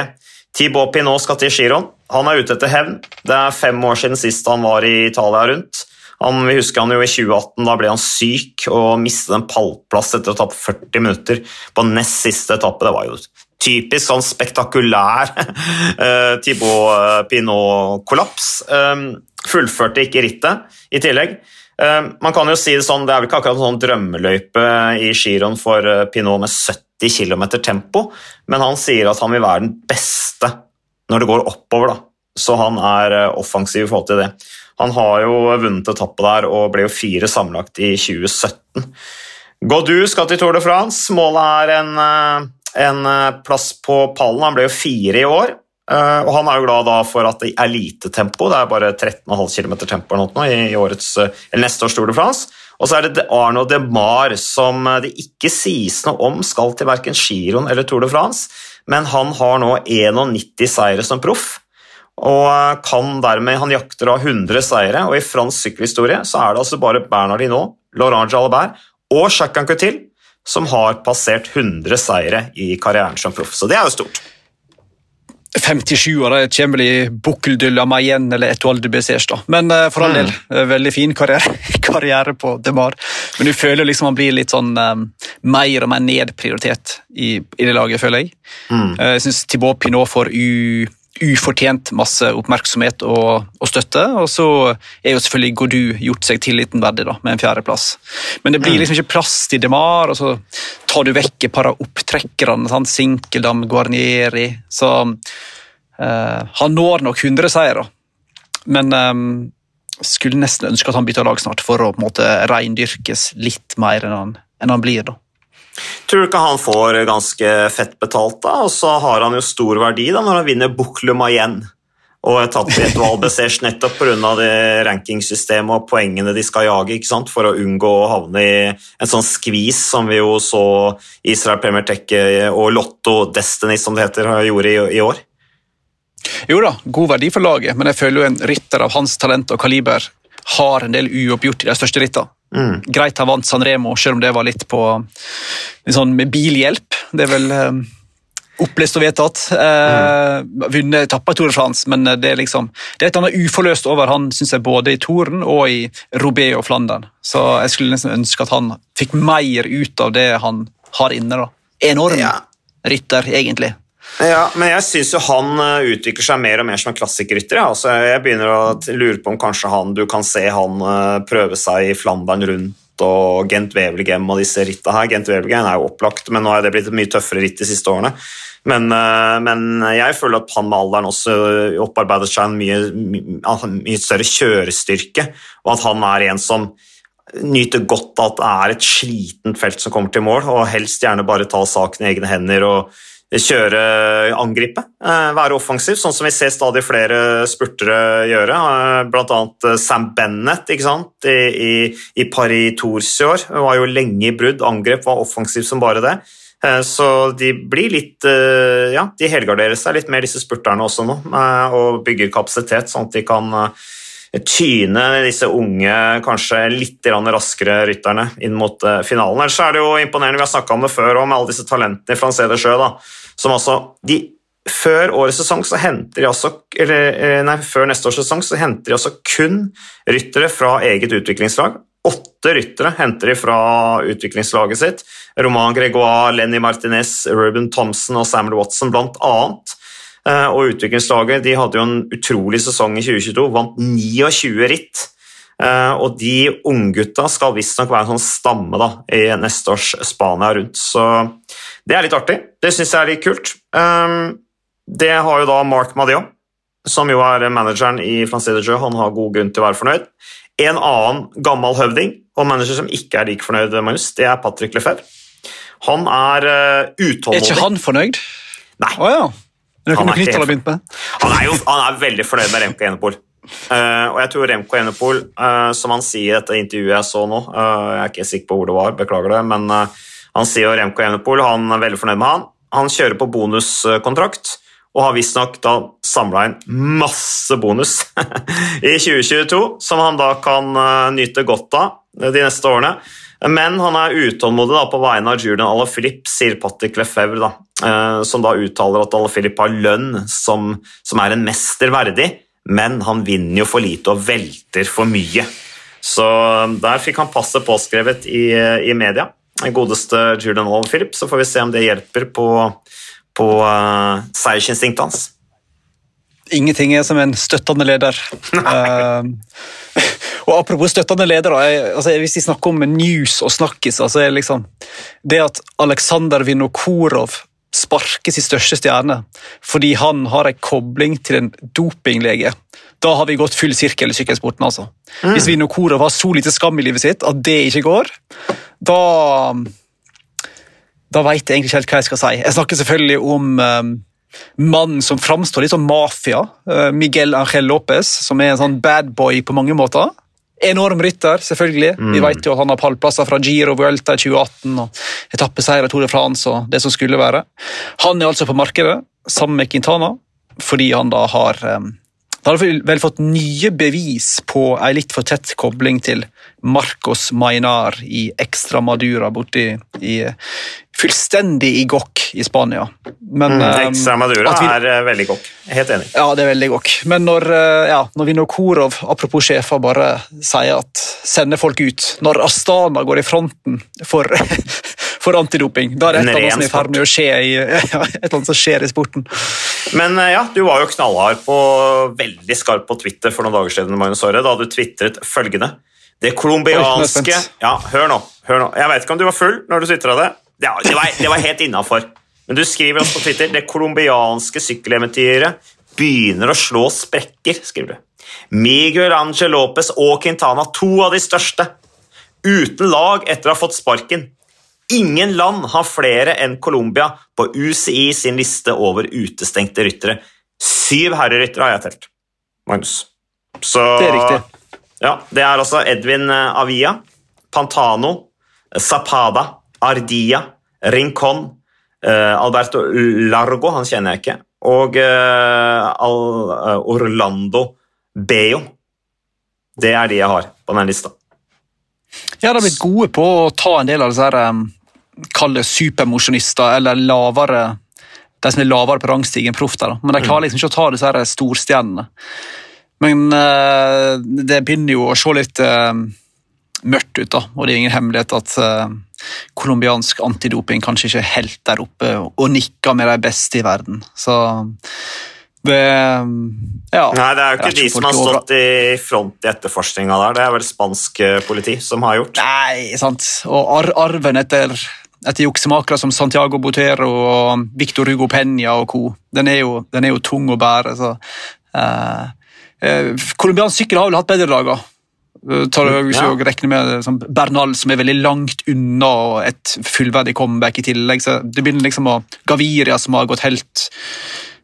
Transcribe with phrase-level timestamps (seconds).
[0.58, 1.90] Thibaut Pinot skal til Giron.
[2.14, 3.00] Han er ute etter hevn.
[3.26, 5.86] Det er fem år siden sist han var i Italia rundt.
[6.24, 10.14] Han, vi husker han jo i 2018, Da ble han syk og mistet en pallplass
[10.16, 11.42] etter å ta 40 minutter
[11.76, 12.86] på nest siste etappe.
[12.86, 13.18] Det var jo
[13.64, 18.54] typisk sånn spektakulær uh, Thibaut Pinot-kollaps.
[18.70, 19.08] Um,
[19.44, 21.38] fullførte ikke rittet i tillegg.
[21.82, 24.66] Ehm, man kan jo si Det sånn, det er vel ikke akkurat en sånn drømmeløype
[25.02, 28.06] i giroen for eh, Pinot med 70 km tempo,
[28.48, 30.52] men han sier at han vil være den beste
[31.12, 31.94] når det går oppover.
[31.94, 31.98] da.
[32.40, 34.30] Så han er eh, offensiv i forhold til det.
[34.82, 38.88] Han har jo vunnet etappe der og ble jo fire sammenlagt i 2017.
[39.64, 41.14] Godu skal til Tour de France.
[41.16, 42.48] Målet er en, eh,
[42.86, 43.12] en
[43.46, 44.46] plass på pallen.
[44.46, 45.58] Han ble jo fire i år.
[45.84, 48.94] Uh, og Han er jo glad for at det er lite tempo, det er bare
[48.96, 52.54] 13,5 km tempo nå, i, i, årets, eh, neste års Tour de France.
[52.80, 56.72] Og så er det Arno de Mar, som eh, det ikke sies noe om skal
[56.80, 58.48] til verken Giron eller Tour de France,
[58.88, 61.58] men han har nå 91 seire som proff.
[62.24, 66.64] Og kan dermed, Han jakter av 100 seire, og i fransk sykkelhistorie så er det
[66.64, 68.78] altså bare Bernard Hinault, Laurent Jalabert
[69.14, 70.00] og Jacques Anquetil
[70.48, 73.54] som har passert 100 seire i karrieren som proff.
[73.56, 74.22] Så det er jo stort.
[75.60, 79.28] 57 år, det kommer vel i Bukkeldyll av Mayenne eller Etoile de Bessers.
[79.30, 79.40] da.
[79.54, 80.68] Men uh, for all del, mm.
[80.70, 81.54] veldig fin karriere,
[81.88, 82.98] karriere på Demar.
[83.38, 85.06] Men du føler liksom han blir litt sånn um,
[85.46, 88.34] mer og mer nedprioritert i, i det laget, føler jeg.
[88.72, 88.98] Mm.
[88.98, 90.50] Uh, jeg syns Thibaut Pinot får u
[91.22, 94.04] ufortjent masse oppmerksomhet og, og, støtte.
[94.18, 94.48] Og så
[95.04, 97.88] er jo selvfølgelig Godu gjort seg tilliten verdig da, med en fjerdeplass.
[98.44, 100.36] Men det blir liksom ikke plass til DeMar, og så
[100.90, 102.70] tar du vekk et par av opptrekkerne.
[102.72, 102.90] Sant?
[102.90, 104.48] Sinkeldam, Guarnieri.
[104.74, 107.86] Så uh, han når nok 100 seire,
[108.74, 109.28] men um,
[110.02, 113.78] skulle nesten ønske at han bytta lag snart for å på en måte reindyrkes litt
[113.82, 115.06] mer enn han, enn han blir.
[115.06, 115.20] da.
[116.10, 118.60] Tror du ikke han får ganske fett betalt, da?
[118.66, 121.64] Og så har han jo stor verdi da når han vinner Bukluma igjen
[122.24, 124.30] og etappe i et valgbesesj nettopp pga.
[124.88, 127.32] rankingsystemet og poengene de skal jage ikke sant?
[127.34, 130.64] for å unngå å havne i en sånn skvis som vi jo så
[131.24, 132.08] Israel Premier Tech
[132.54, 135.20] og Lotto Destiny, som det heter, gjorde i, i år.
[136.48, 139.52] Jo da, god verdi for laget, men jeg føler jo en rytter av hans talent
[139.52, 140.08] og kaliber
[140.58, 142.32] har en del uoppgjort i de største rittene.
[142.54, 142.84] Mm.
[142.86, 144.84] Greit han vant Sanremo, selv om det var litt på
[145.90, 147.02] sånn med bilhjelp.
[147.12, 147.80] Det er vel eh,
[148.64, 149.42] opplest og vedtatt.
[149.58, 150.68] Eh, mm.
[150.76, 153.90] Vunnet etappa i Tour de France, men det er liksom det er et annet uforløst
[153.90, 155.86] over han, synes jeg, både i Toren og i
[156.24, 157.08] Robé og Flandern.
[157.26, 160.68] Så jeg skulle nesten ønske at han fikk mer ut av det han
[161.00, 161.46] har inne.
[161.46, 161.50] da.
[161.90, 162.36] Enorm ja.
[162.88, 163.74] rytter, egentlig.
[164.22, 167.60] Ja, men jeg syns jo han eh, utvikler seg mer og mer som en klassikerrytter.
[167.60, 167.72] Ja.
[167.74, 168.62] Altså, jeg begynner å
[168.94, 173.04] lure på om kanskje han, du kan se han eh, prøve seg i Flandern rundt
[173.04, 175.10] og Gent Wevelgem og disse ritta her.
[175.12, 177.68] Gent Wevelgem er jo opplagt, men nå har det blitt et mye tøffere ritt de
[177.68, 178.14] siste årene.
[178.70, 179.66] Men, eh, men,
[179.98, 181.38] jeg føler at han med alderen også
[181.84, 185.32] opparbeider seg en mye, mye, mye større kjørestyrke,
[185.66, 186.70] og at han er en som
[187.34, 191.26] nyter godt at det er et slitent felt som kommer til mål, og helst gjerne
[191.26, 192.94] bare ta saken i egne hender og
[193.42, 198.60] kjøre, angripe, eh, være offensiv, sånn som vi ser stadig flere spurtere gjøre.
[199.10, 199.72] Blant Bl.a.
[199.72, 201.16] Eh, Sam Bennett ikke sant?
[201.26, 201.74] I, i,
[202.20, 206.04] i Paris Tours i år var jo lenge i brudd, angrep var offensiv som bare
[206.04, 206.18] det.
[206.88, 211.18] Så de blir litt Ja, de helgarderer seg litt mer, disse spurterne også nå,
[211.76, 213.50] og bygger kapasitet, sånn at de kan
[214.48, 219.44] tyne disse unge, kanskje litt raskere rytterne inn mot finalen.
[219.44, 222.16] Ellers er det jo imponerende, vi har snakka om det før, om alle disse talentene
[222.16, 222.78] i Francais Sjø.
[222.80, 222.94] da
[223.40, 224.20] som altså de,
[224.70, 228.92] før sesong så henter de altså, eller, eh, nei, før neste års sesong så henter
[228.92, 229.66] de altså kun
[230.08, 231.82] ryttere fra eget utviklingslag.
[232.04, 233.58] Åtte ryttere henter de fra
[234.04, 235.06] utviklingslaget sitt.
[235.40, 239.76] Roman Gregoire, Lenny Martinez, Ruben Thompson og Samuel Watson blant annet.
[240.24, 245.08] Eh, og utviklingslaget de hadde jo en utrolig sesong i 2022, vant 29 ritt.
[245.62, 250.54] Eh, og de unggutta skal visstnok være en sånn stamme da, i neste års Spania
[250.58, 250.80] rundt.
[250.80, 251.04] Så
[251.86, 252.40] det er litt artig.
[252.64, 253.54] Det syns jeg er litt kult.
[253.76, 254.40] Um,
[254.88, 256.24] det har jo da Mark Madia,
[256.88, 258.80] som jo er manageren i Francais de Jeu.
[258.82, 260.08] Han har god grunn til å være fornøyd.
[260.64, 264.76] En annen gammel høvding og manager som ikke er like fornøyd, Magnus, det er Patrick
[264.78, 265.06] Lefebvre.
[265.88, 267.42] Han er uh, utålmodig.
[267.42, 268.20] Er ikke han fornøyd?
[268.84, 268.94] Nei.
[268.98, 269.24] Å ja.
[269.84, 270.20] Er Han er.
[271.20, 273.18] Han er jo han er veldig fornøyd med Remco Enepol.
[273.44, 277.26] Eh, og jeg tror Remco Enepol, uh, som han sier i dette intervjuet jeg så
[277.28, 280.04] nå uh, Jeg er ikke sikker på hvor det var, beklager det, men eh,
[280.34, 282.46] han sier jo Remco Enepol han er veldig fornøyd med han.
[282.74, 284.58] Han kjører på bonuskontrakt
[284.94, 285.74] og har visstnok da
[286.06, 286.56] samla inn
[287.02, 288.00] masse bonus
[288.86, 292.96] i 2022, som han da kan eh, nyte godt av de neste årene.
[293.50, 297.50] Men han er utålmodig da på vegne av Julian Alaphilippe, sier Patrick Lefebvre, da,
[297.84, 302.30] eh, som da uttaler at Alaphilippe har lønn som, som er en mester verdig,
[302.70, 305.46] men han vinner jo for lite og velter for mye.
[306.04, 308.50] Så eh, der fikk han passet påskrevet i,
[308.90, 309.30] i media.
[309.64, 312.48] Den godeste Julian Philip, så får vi se om det hjelper på,
[313.38, 315.30] på uh, seiersinstinktet hans.
[316.52, 318.18] Ingenting er som en støttende leder.
[318.58, 319.22] uh,
[320.50, 321.62] og Apropos støttende ledere,
[321.94, 324.66] altså, hvis de snakker om news og snakkiser, så er det liksom
[325.24, 327.38] det at Aleksandr Vinokurov
[327.74, 329.24] sparker sin største stjerne
[329.66, 332.54] fordi han har en kobling til en dopinglege.
[333.04, 334.64] Da har vi gått full sirkel i sykkelsporten.
[334.64, 334.88] altså.
[335.26, 338.12] Hvis Vinokurov har så lite skam i livet sitt at det ikke går,
[338.80, 339.00] da
[341.14, 342.34] da veit jeg egentlig ikke helt hva jeg skal si.
[342.42, 343.92] Jeg snakker selvfølgelig om um,
[344.58, 346.42] mannen som framstår litt som mafia.
[346.70, 350.10] uh, Miguel Angel Lopez, som er en sånn bad boy på mange måter.
[350.64, 351.96] Enorm rytter, selvfølgelig.
[352.14, 355.02] Vi vet jo at han har pallplasser fra Giro Vuelta i 2018 og
[355.36, 357.44] etappeseier i Tour de France og det som skulle være.
[358.06, 360.14] Han er altså på markedet sammen med Quintana
[360.62, 361.94] fordi han da har um,
[362.44, 366.26] da har vi vel fått nye bevis på ei litt for tett kobling til
[366.64, 369.70] Marcos Mainar i Extramadura borti
[370.04, 370.18] i
[370.98, 372.86] fullstendig i gokk i Spania.
[373.32, 375.48] Men, Mm, Extra Madura vi- er eh, veldig gokk.
[375.68, 376.08] Helt enig.
[376.16, 376.92] Ja, det er veldig gokk.
[377.06, 382.44] Men når, eh, ja, når Vinokurov, apropos sjefer, bare sier at sender folk ut Når
[382.44, 384.24] Astana går i fronten for,
[385.24, 387.28] for antidoping, da er det et eller annet som er i ferd med å skje
[387.32, 387.54] i,
[387.94, 389.26] ja, et eller annet som skjer i sporten.
[390.00, 391.58] Men eh, ja, du var jo knallhard på
[392.20, 395.74] veldig skarp på Twitter for noen dager siden, Magnus Aare, da hadde du tvitret følgende.
[396.24, 397.36] Det colombianske.
[397.64, 398.68] Ja, hør nå, hør nå.
[398.80, 400.30] Jeg vet ikke om du var full når du tvitra det.
[400.64, 402.06] Det, var, det var helt innafor.
[402.48, 408.28] Men du skriver også på Twitter det colombianske sykkeleventyret begynner å slå sprekker, skriver du.
[408.56, 411.68] Miguel Angel Lopez og Quintana, to av de største,
[412.44, 414.28] uten lag etter å ha fått sparken.
[414.94, 420.20] Ingen land har flere enn Colombia på UCI sin liste over utestengte ryttere.
[420.62, 422.10] Syv herreryttere har jeg telt.
[422.70, 422.94] Magnus.
[423.62, 424.60] Så, Det er riktig.
[425.04, 426.94] Ja, det er altså Edvin eh, Avia,
[427.52, 428.14] Pantano,
[428.80, 429.44] Zapada,
[429.84, 430.44] Ardia,
[430.94, 431.50] Rincon,
[432.06, 432.84] eh, Alberto
[433.30, 434.38] Largo, han kjenner jeg ikke,
[434.70, 437.66] og eh, eh, Orlando
[438.16, 438.62] Beo.
[439.76, 441.12] Det er de jeg har på den lista.
[442.40, 444.38] Ja, de har blitt gode på å ta en del av disse her,
[445.36, 447.64] kall det supermosjonister, eller lavere
[448.44, 449.78] de som er lavere på rangstigen proff.
[449.80, 449.98] der.
[450.04, 452.08] Men de klarer liksom ikke å ta disse her storstjernene.
[453.04, 455.92] Men uh, det begynner jo å se litt uh,
[456.84, 457.44] mørkt ut, da.
[457.56, 458.96] Og det er ingen hemmelighet at uh,
[459.60, 464.02] colombiansk antidoping kanskje ikke er helt der oppe og nikker med de beste i verden.
[464.16, 464.36] Så
[465.64, 467.06] det Ja.
[467.16, 468.66] Nei, det er jo ikke de som har stått i
[469.00, 472.44] front i etterforskninga der, det er vel spansk politi som har gjort.
[472.44, 473.24] Nei, sant.
[473.48, 474.76] Og ar arven etter,
[475.28, 480.06] etter juksemakere som Santiago Botero og Victor Hugo Peña og co., den, er jo- den
[480.06, 480.96] er jo tung å bære.
[481.00, 481.18] så...
[481.76, 482.26] eh,
[482.82, 484.80] eh, Colombiansk sykkel har vel hatt bedre dager.
[485.50, 486.30] Eh, Tar hvis Ja.
[486.36, 491.22] regner med Bernal, som er veldig langt unna et fullverdig comeback i tillegg.
[491.22, 493.90] så Det begynner liksom å Gaviria, som har gått helt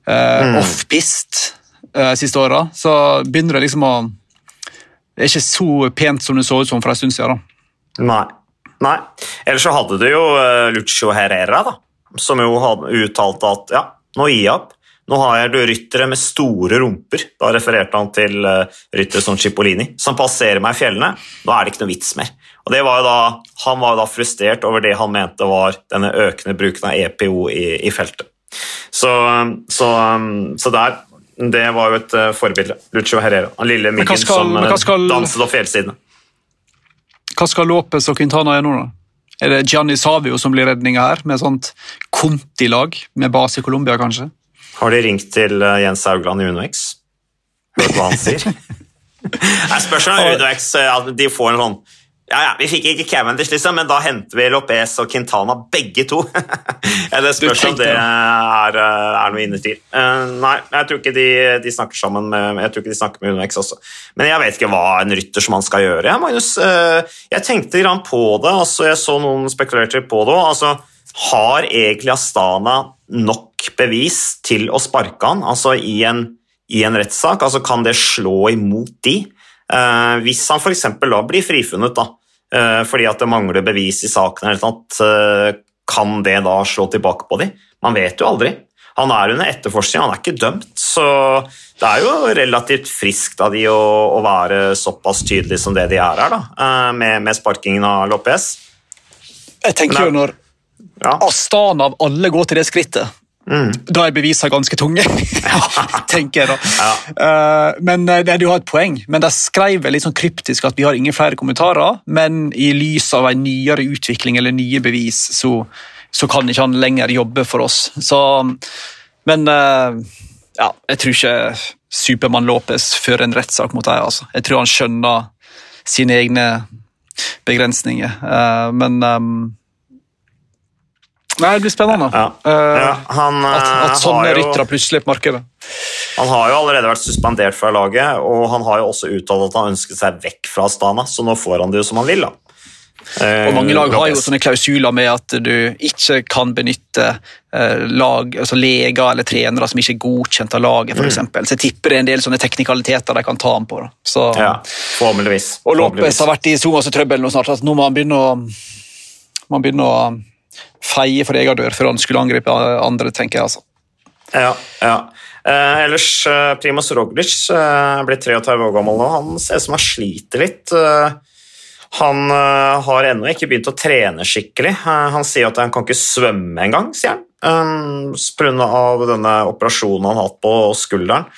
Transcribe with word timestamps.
uh, 0.07 0.41
Mm. 0.43 0.55
off-pist 0.57 1.53
uh, 1.95 2.15
siste 2.15 2.39
åra, 2.39 2.69
så 2.73 3.23
begynner 3.25 3.53
det 3.59 3.61
liksom 3.67 3.83
å 3.83 4.11
Det 5.15 5.25
er 5.25 5.27
ikke 5.27 5.41
så 5.43 5.89
pent 5.93 6.21
som 6.23 6.35
det 6.37 6.45
så 6.45 6.61
ut 6.61 6.67
som 6.67 6.81
for 6.81 6.89
en 6.89 6.95
stund 6.95 7.11
siden. 7.13 7.41
da. 7.97 8.03
Nei. 8.05 8.25
Nei. 8.83 8.97
Ellers 9.45 9.65
så 9.65 9.75
hadde 9.75 9.99
du 9.99 10.07
jo 10.07 10.23
eh, 10.39 10.71
Lucio 10.75 11.13
Herrera, 11.15 11.63
da, 11.67 11.77
som 12.19 12.41
jo 12.41 12.59
hadde 12.63 12.93
uttalt 13.03 13.45
at 13.47 13.73
ja, 13.75 13.85
nå 14.19 14.29
gir 14.31 14.43
jeg 14.43 14.53
opp. 14.55 14.75
Nå 15.09 15.17
har 15.17 15.39
jeg 15.39 15.65
ryttere 15.71 16.05
med 16.09 16.19
store 16.21 16.79
rumper. 16.83 17.23
Da 17.41 17.49
refererte 17.55 17.97
han 17.97 18.11
til 18.13 18.45
uh, 18.45 18.81
ryttere 18.93 19.23
som 19.25 19.39
Cipollini, 19.41 19.95
som 19.97 20.13
passerer 20.17 20.61
meg 20.61 20.75
i 20.75 20.79
fjellene. 20.83 21.15
Nå 21.17 21.53
er 21.55 21.65
det 21.65 21.73
ikke 21.73 21.81
noe 21.81 21.89
vits 21.89 22.11
mer. 22.19 22.29
Og 22.67 22.73
det 22.75 22.83
var 22.85 22.99
jo 22.99 23.05
da, 23.07 23.19
Han 23.65 23.79
var 23.81 23.95
jo 23.95 24.01
da 24.03 24.05
frustrert 24.05 24.67
over 24.69 24.83
det 24.85 24.93
han 24.99 25.09
mente 25.15 25.47
var 25.49 25.79
denne 25.89 26.11
økende 26.27 26.53
bruken 26.59 26.91
av 26.91 26.99
EPO 27.07 27.47
i, 27.49 27.63
i 27.89 27.93
feltet. 27.93 28.29
Så, 28.93 29.09
så, 29.69 29.87
så 30.57 30.71
der 30.73 30.95
Det 31.37 31.65
var 31.73 31.89
jo 31.89 31.99
et 32.01 32.13
eh, 32.17 32.31
forbilde. 32.35 32.77
Lucio 32.93 33.21
Herrera. 33.23 33.49
Den 33.57 33.69
lille 33.69 33.93
myggen 33.95 34.21
som 34.21 34.57
eh, 34.59 34.69
danset 35.09 35.41
opp 35.41 35.53
fjellsidene. 35.53 35.97
Hva 37.39 37.47
skal 37.47 37.69
Lopez 37.71 38.03
og 38.11 38.17
Quintana 38.19 38.57
gjøre 38.57 38.65
nå, 38.65 38.71
da? 38.75 38.87
Er 39.39 39.53
det 39.53 39.59
Gianni 39.71 39.95
Savio 39.95 40.35
som 40.35 40.51
blir 40.51 40.67
redninga 40.67 41.05
her, 41.07 41.21
med 41.23 41.39
sånt 41.39 41.69
Conti-lag, 42.11 42.97
med 43.15 43.31
base 43.31 43.61
i 43.61 43.63
Colombia, 43.63 43.95
kanskje? 44.01 44.25
Har 44.81 44.91
de 44.91 44.99
ringt 45.05 45.29
til 45.31 45.63
eh, 45.63 45.77
Jens 45.85 46.03
Haugland 46.09 46.43
i 46.43 46.49
UnoX? 46.51 46.81
Hørt 47.79 47.95
hva 47.95 48.09
han 48.09 48.19
sier? 48.19 48.43
Jeg 49.23 49.85
spørs 49.85 50.09
om 50.11 50.19
UnoX 50.33 50.67
eh, 50.81 50.91
at 50.91 51.07
de 51.15 51.29
får 51.31 51.53
en 51.53 51.63
sånn 51.63 51.79
Ja, 52.29 52.39
ja, 52.43 52.49
Vi 52.59 52.67
fikk 52.69 52.85
ikke 52.91 53.07
Cavendish, 53.09 53.49
liksom, 53.49 53.77
men 53.79 53.87
da 53.89 53.97
henter 54.03 54.37
vi 54.37 54.45
Lopez 54.53 54.91
og 55.01 55.09
Quintana 55.09 55.55
begge 55.73 56.05
to. 56.09 56.19
det 57.25 57.31
spørs 57.33 57.63
om 57.71 57.77
det 57.79 57.87
er, 57.89 58.77
eh, 58.77 59.15
er 59.23 59.33
noe 59.33 59.41
innertid. 59.41 59.81
Uh, 59.89 60.35
nei, 60.37 60.55
jeg 60.75 60.89
tror 60.89 60.99
ikke 60.99 61.13
de, 61.15 61.29
de, 61.63 61.73
snakker 61.73 61.97
sammen 61.97 62.29
med 62.29 62.61
jeg 62.61 62.73
tror 62.73 62.83
ikke 62.83 62.93
de 62.93 62.99
snakker 62.99 63.25
med 63.25 63.33
UnoX 63.33 63.57
også. 63.63 63.79
Men 64.19 64.29
jeg 64.29 64.43
vet 64.43 64.59
ikke 64.59 64.69
hva 64.75 64.83
en 64.99 65.15
ryttersmann 65.17 65.65
skal 65.65 65.85
gjøre. 65.87 66.05
Ja, 66.11 66.19
Magnus, 66.21 66.51
uh, 66.61 67.01
jeg 67.33 67.45
tenkte 67.47 67.81
grann 67.81 68.03
på 68.05 68.21
det. 68.43 68.53
altså 68.53 68.85
Jeg 68.91 69.01
så 69.01 69.17
noen 69.23 69.49
spekulerte 69.49 70.03
på 70.05 70.21
det 70.29 70.35
òg. 70.35 70.45
Altså, 70.51 70.75
har 71.31 71.65
egentlig 71.65 72.13
Astana 72.13 72.77
nok 73.09 73.71
bevis 73.79 74.37
til 74.45 74.69
å 74.69 74.77
sparke 74.81 75.33
han 75.33 75.41
altså 75.41 75.73
i 75.73 75.97
en, 76.05 76.27
i 76.69 76.85
en 76.85 77.01
rettssak? 77.01 77.41
Altså, 77.41 77.63
kan 77.65 77.81
det 77.87 77.97
slå 77.97 78.51
imot 78.53 78.93
de? 79.05 79.23
Uh, 79.69 80.21
hvis 80.25 80.45
han 80.49 80.61
f.eks. 80.61 80.85
da 81.01 81.25
blir 81.25 81.45
frifunnet, 81.45 81.97
da, 81.97 82.07
fordi 82.49 83.05
at 83.05 83.19
det 83.21 83.27
mangler 83.29 83.61
bevis 83.65 84.03
i 84.07 84.09
saken, 84.11 84.49
eller 84.49 84.63
noe, 84.63 84.85
uh, 85.05 85.59
kan 85.89 86.23
det 86.25 86.39
da 86.45 86.55
slå 86.65 86.87
tilbake 86.89 87.27
på 87.29 87.37
dem? 87.41 87.53
Man 87.85 87.97
vet 87.97 88.21
jo 88.21 88.27
aldri. 88.29 88.55
Han 88.99 89.13
er 89.15 89.31
under 89.33 89.47
etterforskning, 89.47 90.03
han 90.03 90.13
er 90.13 90.19
ikke 90.19 90.35
dømt, 90.35 90.73
så 90.77 91.05
det 91.79 91.87
er 91.87 92.03
jo 92.03 92.33
relativt 92.35 92.89
friskt 92.91 93.39
av 93.39 93.53
de 93.55 93.61
å, 93.71 93.77
å 94.17 94.19
være 94.25 94.73
såpass 94.75 95.21
tydelige 95.23 95.61
som 95.61 95.77
det 95.77 95.85
de 95.93 96.01
er 96.01 96.19
her, 96.19 96.33
da, 96.33 96.41
med, 96.97 97.21
med 97.23 97.37
sparkingen 97.37 97.85
av 97.87 98.09
Lopez. 98.11 98.49
Jeg 99.63 99.77
tenker 99.79 100.09
jo 100.09 100.15
når 100.17 100.35
ja. 100.99 101.15
Astana 101.23 101.87
av 101.89 101.95
alle 102.03 102.31
går 102.33 102.49
til 102.49 102.59
det 102.59 102.65
skrittet, 102.67 103.19
Mm. 103.49 103.71
Da 103.89 104.05
er 104.05 104.13
bevisene 104.13 104.51
ganske 104.53 104.77
tunge, 104.77 105.03
tenker 106.11 106.43
jeg 106.43 106.49
da. 106.51 106.57
Ja. 106.77 106.91
Uh, 107.17 107.79
men 107.85 108.05
det, 108.05 108.37
Du 108.41 108.47
har 108.49 108.61
et 108.61 108.69
poeng, 108.69 108.99
men 109.09 109.23
de 109.23 109.31
skrev 109.33 109.87
litt 109.89 110.05
sånn 110.05 110.17
kryptisk 110.17 110.67
at 110.69 110.77
vi 110.77 110.85
har 110.85 110.97
ingen 110.97 111.15
flere 111.15 111.39
kommentarer, 111.39 111.99
men 112.05 112.51
i 112.53 112.71
lys 112.77 113.09
av 113.17 113.29
en 113.31 113.41
nyere 113.43 113.87
utvikling 113.89 114.37
eller 114.37 114.53
nye 114.55 114.81
bevis, 114.85 115.21
så, 115.39 115.63
så 116.13 116.29
kan 116.29 116.49
ikke 116.49 116.67
han 116.67 116.77
lenger 116.81 117.13
jobbe 117.13 117.45
for 117.49 117.65
oss. 117.65 117.87
Så, 117.97 118.21
men 119.29 119.49
uh, 119.49 119.97
ja, 120.59 120.71
jeg 120.93 121.01
tror 121.01 121.17
ikke 121.17 121.35
Supermann 121.89 122.49
Lopez 122.49 122.91
fører 123.01 123.25
en 123.25 123.33
rettssak 123.33 123.73
mot 123.73 123.85
deg. 123.85 124.05
Altså. 124.05 124.29
Jeg 124.35 124.45
tror 124.45 124.61
han 124.61 124.69
skjønner 124.69 125.29
sine 125.89 126.19
egne 126.21 126.45
begrensninger, 127.49 128.19
men 128.77 129.01
um, 129.03 129.31
Nei, 131.39 131.53
Det 131.53 131.59
blir 131.65 131.73
spennende. 131.73 132.09
Ja. 132.13 132.25
Uh, 132.47 132.51
ja, 132.79 132.97
han, 133.15 133.39
at, 133.45 133.63
at 133.63 133.93
eh, 133.93 134.01
sånne 134.01 134.33
ryttere 134.35 134.65
plutselig 134.67 135.03
på 135.05 135.13
markedet. 135.13 135.41
Han 136.19 136.27
har 136.27 136.51
jo 136.51 136.59
allerede 136.59 136.91
vært 136.91 137.03
suspendert 137.05 137.55
fra 137.55 137.71
laget, 137.71 138.19
og 138.19 138.49
han 138.51 138.65
har 138.67 138.81
jo 138.81 138.91
også 138.91 139.11
uttalt 139.15 139.49
at 139.49 139.57
han 139.59 139.73
ønsket 139.73 139.99
seg 139.99 140.21
vekk 140.23 140.51
fra 140.51 140.67
Astana, 140.67 141.07
så 141.07 141.23
nå 141.23 141.37
får 141.39 141.63
han 141.63 141.73
det 141.73 141.79
jo 141.81 141.89
som 141.91 142.01
han 142.01 142.09
vil. 142.09 142.27
da. 142.27 142.33
Uh, 143.09 143.47
og 143.49 143.55
Mange 143.55 143.73
lag 143.73 143.93
har 143.95 144.09
jo 144.11 144.19
sånne 144.19 144.41
klausuler 144.43 144.93
med 144.93 145.07
at 145.09 145.37
du 145.41 145.53
ikke 145.73 146.21
kan 146.29 146.51
benytte 146.57 147.13
lag, 147.49 148.35
altså 148.37 148.53
leger 148.59 149.07
eller 149.09 149.25
trenere 149.25 149.65
som 149.65 149.79
ikke 149.81 149.95
er 149.95 150.01
godkjent 150.03 150.53
av 150.53 150.61
laget, 150.61 150.99
f.eks. 150.99 151.15
Mm. 151.17 151.29
Så 151.39 151.55
jeg 151.55 151.61
tipper 151.63 151.89
det 151.89 151.95
er 151.97 152.03
en 152.03 152.09
del 152.11 152.21
sånne 152.21 152.37
teknikaliteter 152.37 153.17
de 153.17 153.23
kan 153.25 153.39
ta 153.41 153.55
ham 153.55 153.65
på. 153.65 153.79
Så, 154.05 154.27
ja, 154.37 154.51
forhåpentligvis. 154.99 155.47
Og 155.65 155.79
Lopez 155.79 156.19
har 156.21 156.29
vært 156.29 156.51
i 156.51 156.53
så 156.61 156.69
masse 156.75 156.93
trøbbel 156.93 157.23
nå 157.23 157.31
snart 157.33 157.49
at 157.55 157.65
nå 157.65 157.73
må 157.73 157.87
han 157.87 157.95
begynne 157.95 158.19
å, 158.19 158.35
man 159.49 159.65
begynne 159.65 159.87
å 159.87 159.95
feie 160.83 161.25
for 161.27 161.39
egen 161.39 161.57
dør 161.59 161.75
før 161.75 161.91
han 161.91 162.01
skulle 162.01 162.21
angripe 162.23 162.51
andre, 162.51 163.11
tenker 163.15 163.39
jeg. 163.39 163.49
altså. 163.49 163.65
Ja, 164.33 164.53
ja. 164.83 164.97
Eh, 165.49 165.83
ellers, 165.85 166.27
eh, 166.27 166.53
Primoz 166.61 166.91
Roglic 166.91 167.33
eh, 167.49 168.03
blir 168.05 168.19
33 168.21 168.67
år 168.67 168.75
gammel 168.75 168.99
nå. 168.99 169.07
Han 169.15 169.39
ser 169.41 169.57
ut 169.57 169.65
som 169.65 169.75
han 169.77 169.83
sliter 169.83 170.43
litt. 170.43 170.73
Eh, 170.75 171.15
han 171.99 172.19
eh, 172.29 172.75
har 172.85 173.07
ennå 173.11 173.31
ikke 173.31 173.49
begynt 173.49 173.71
å 173.71 173.77
trene 173.77 174.27
skikkelig. 174.27 174.75
Eh, 174.83 175.07
han 175.15 175.25
sier 175.25 175.49
at 175.49 175.61
han 175.61 175.73
kan 175.73 175.87
ikke 175.87 175.97
svømme 175.97 176.67
engang, 176.67 176.91
sier 176.93 177.15
han. 177.15 177.25
Pga. 177.39 179.05
denne 179.07 179.33
operasjonen 179.47 180.09
han 180.09 180.17
har 180.19 180.25
hatt 180.27 180.41
på 180.43 180.53
skulderen. 180.75 181.29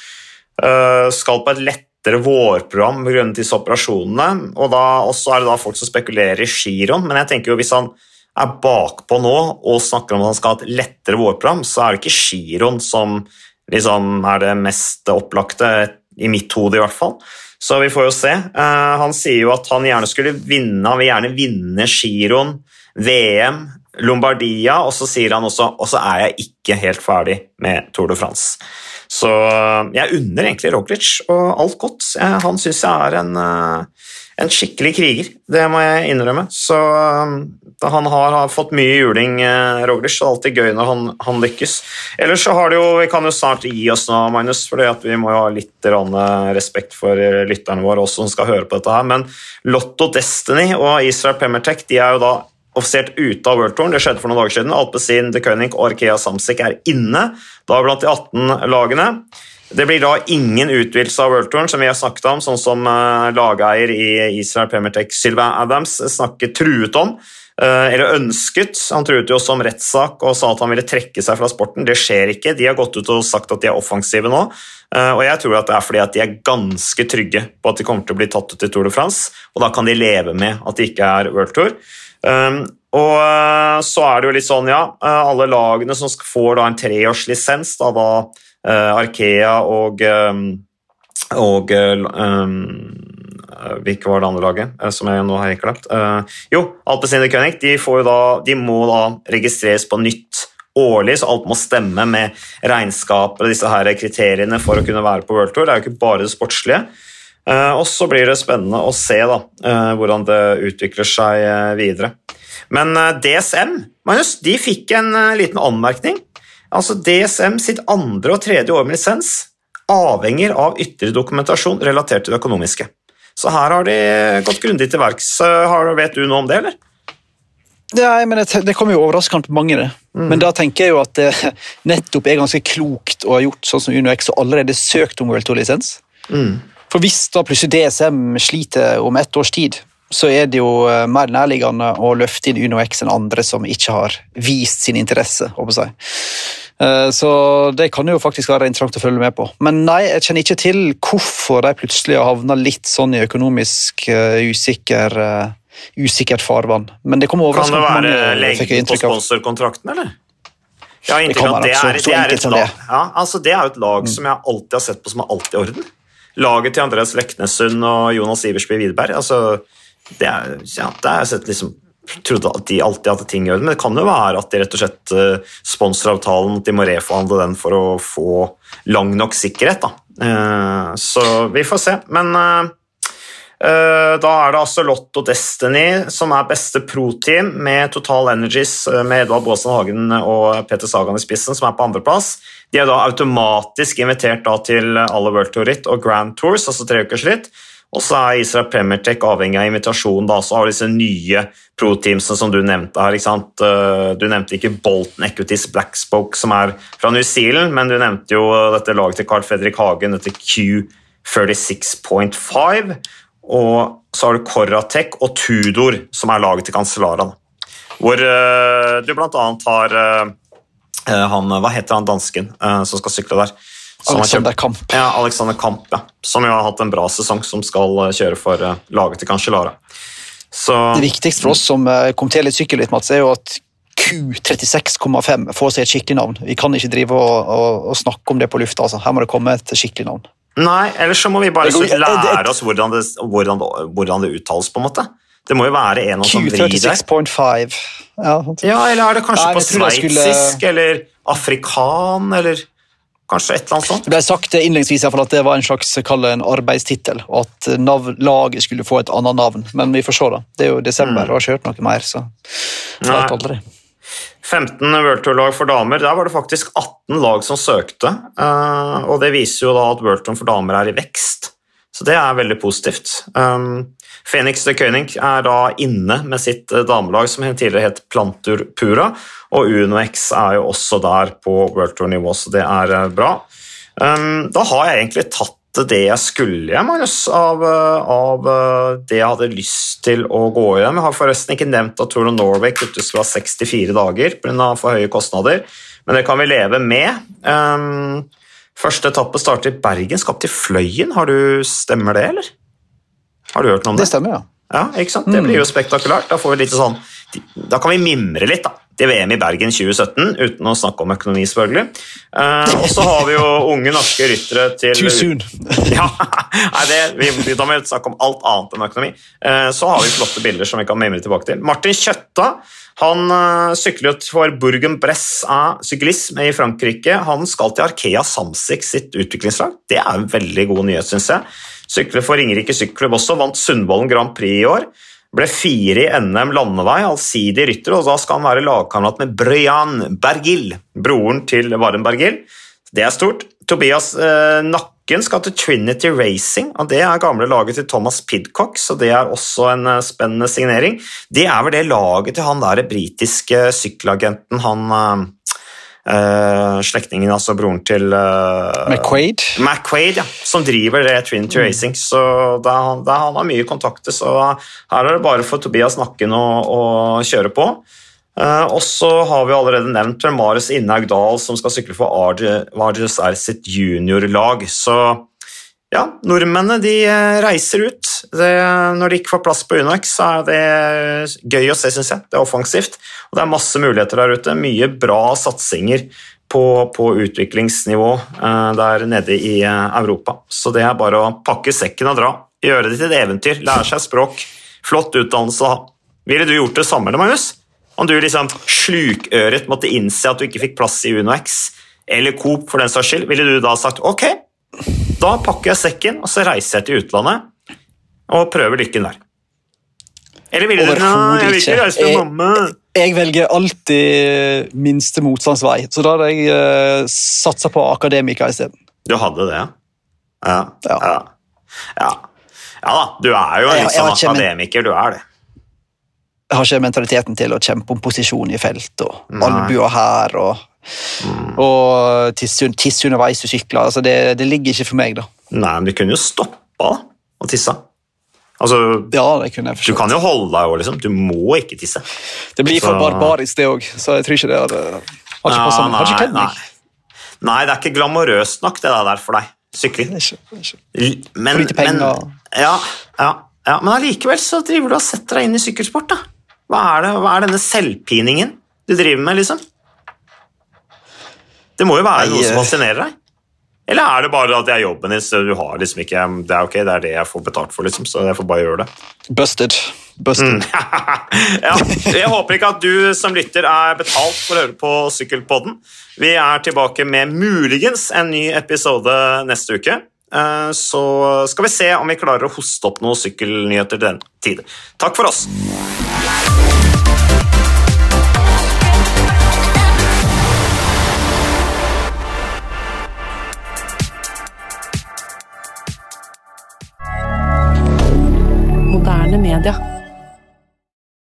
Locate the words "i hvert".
16.77-16.93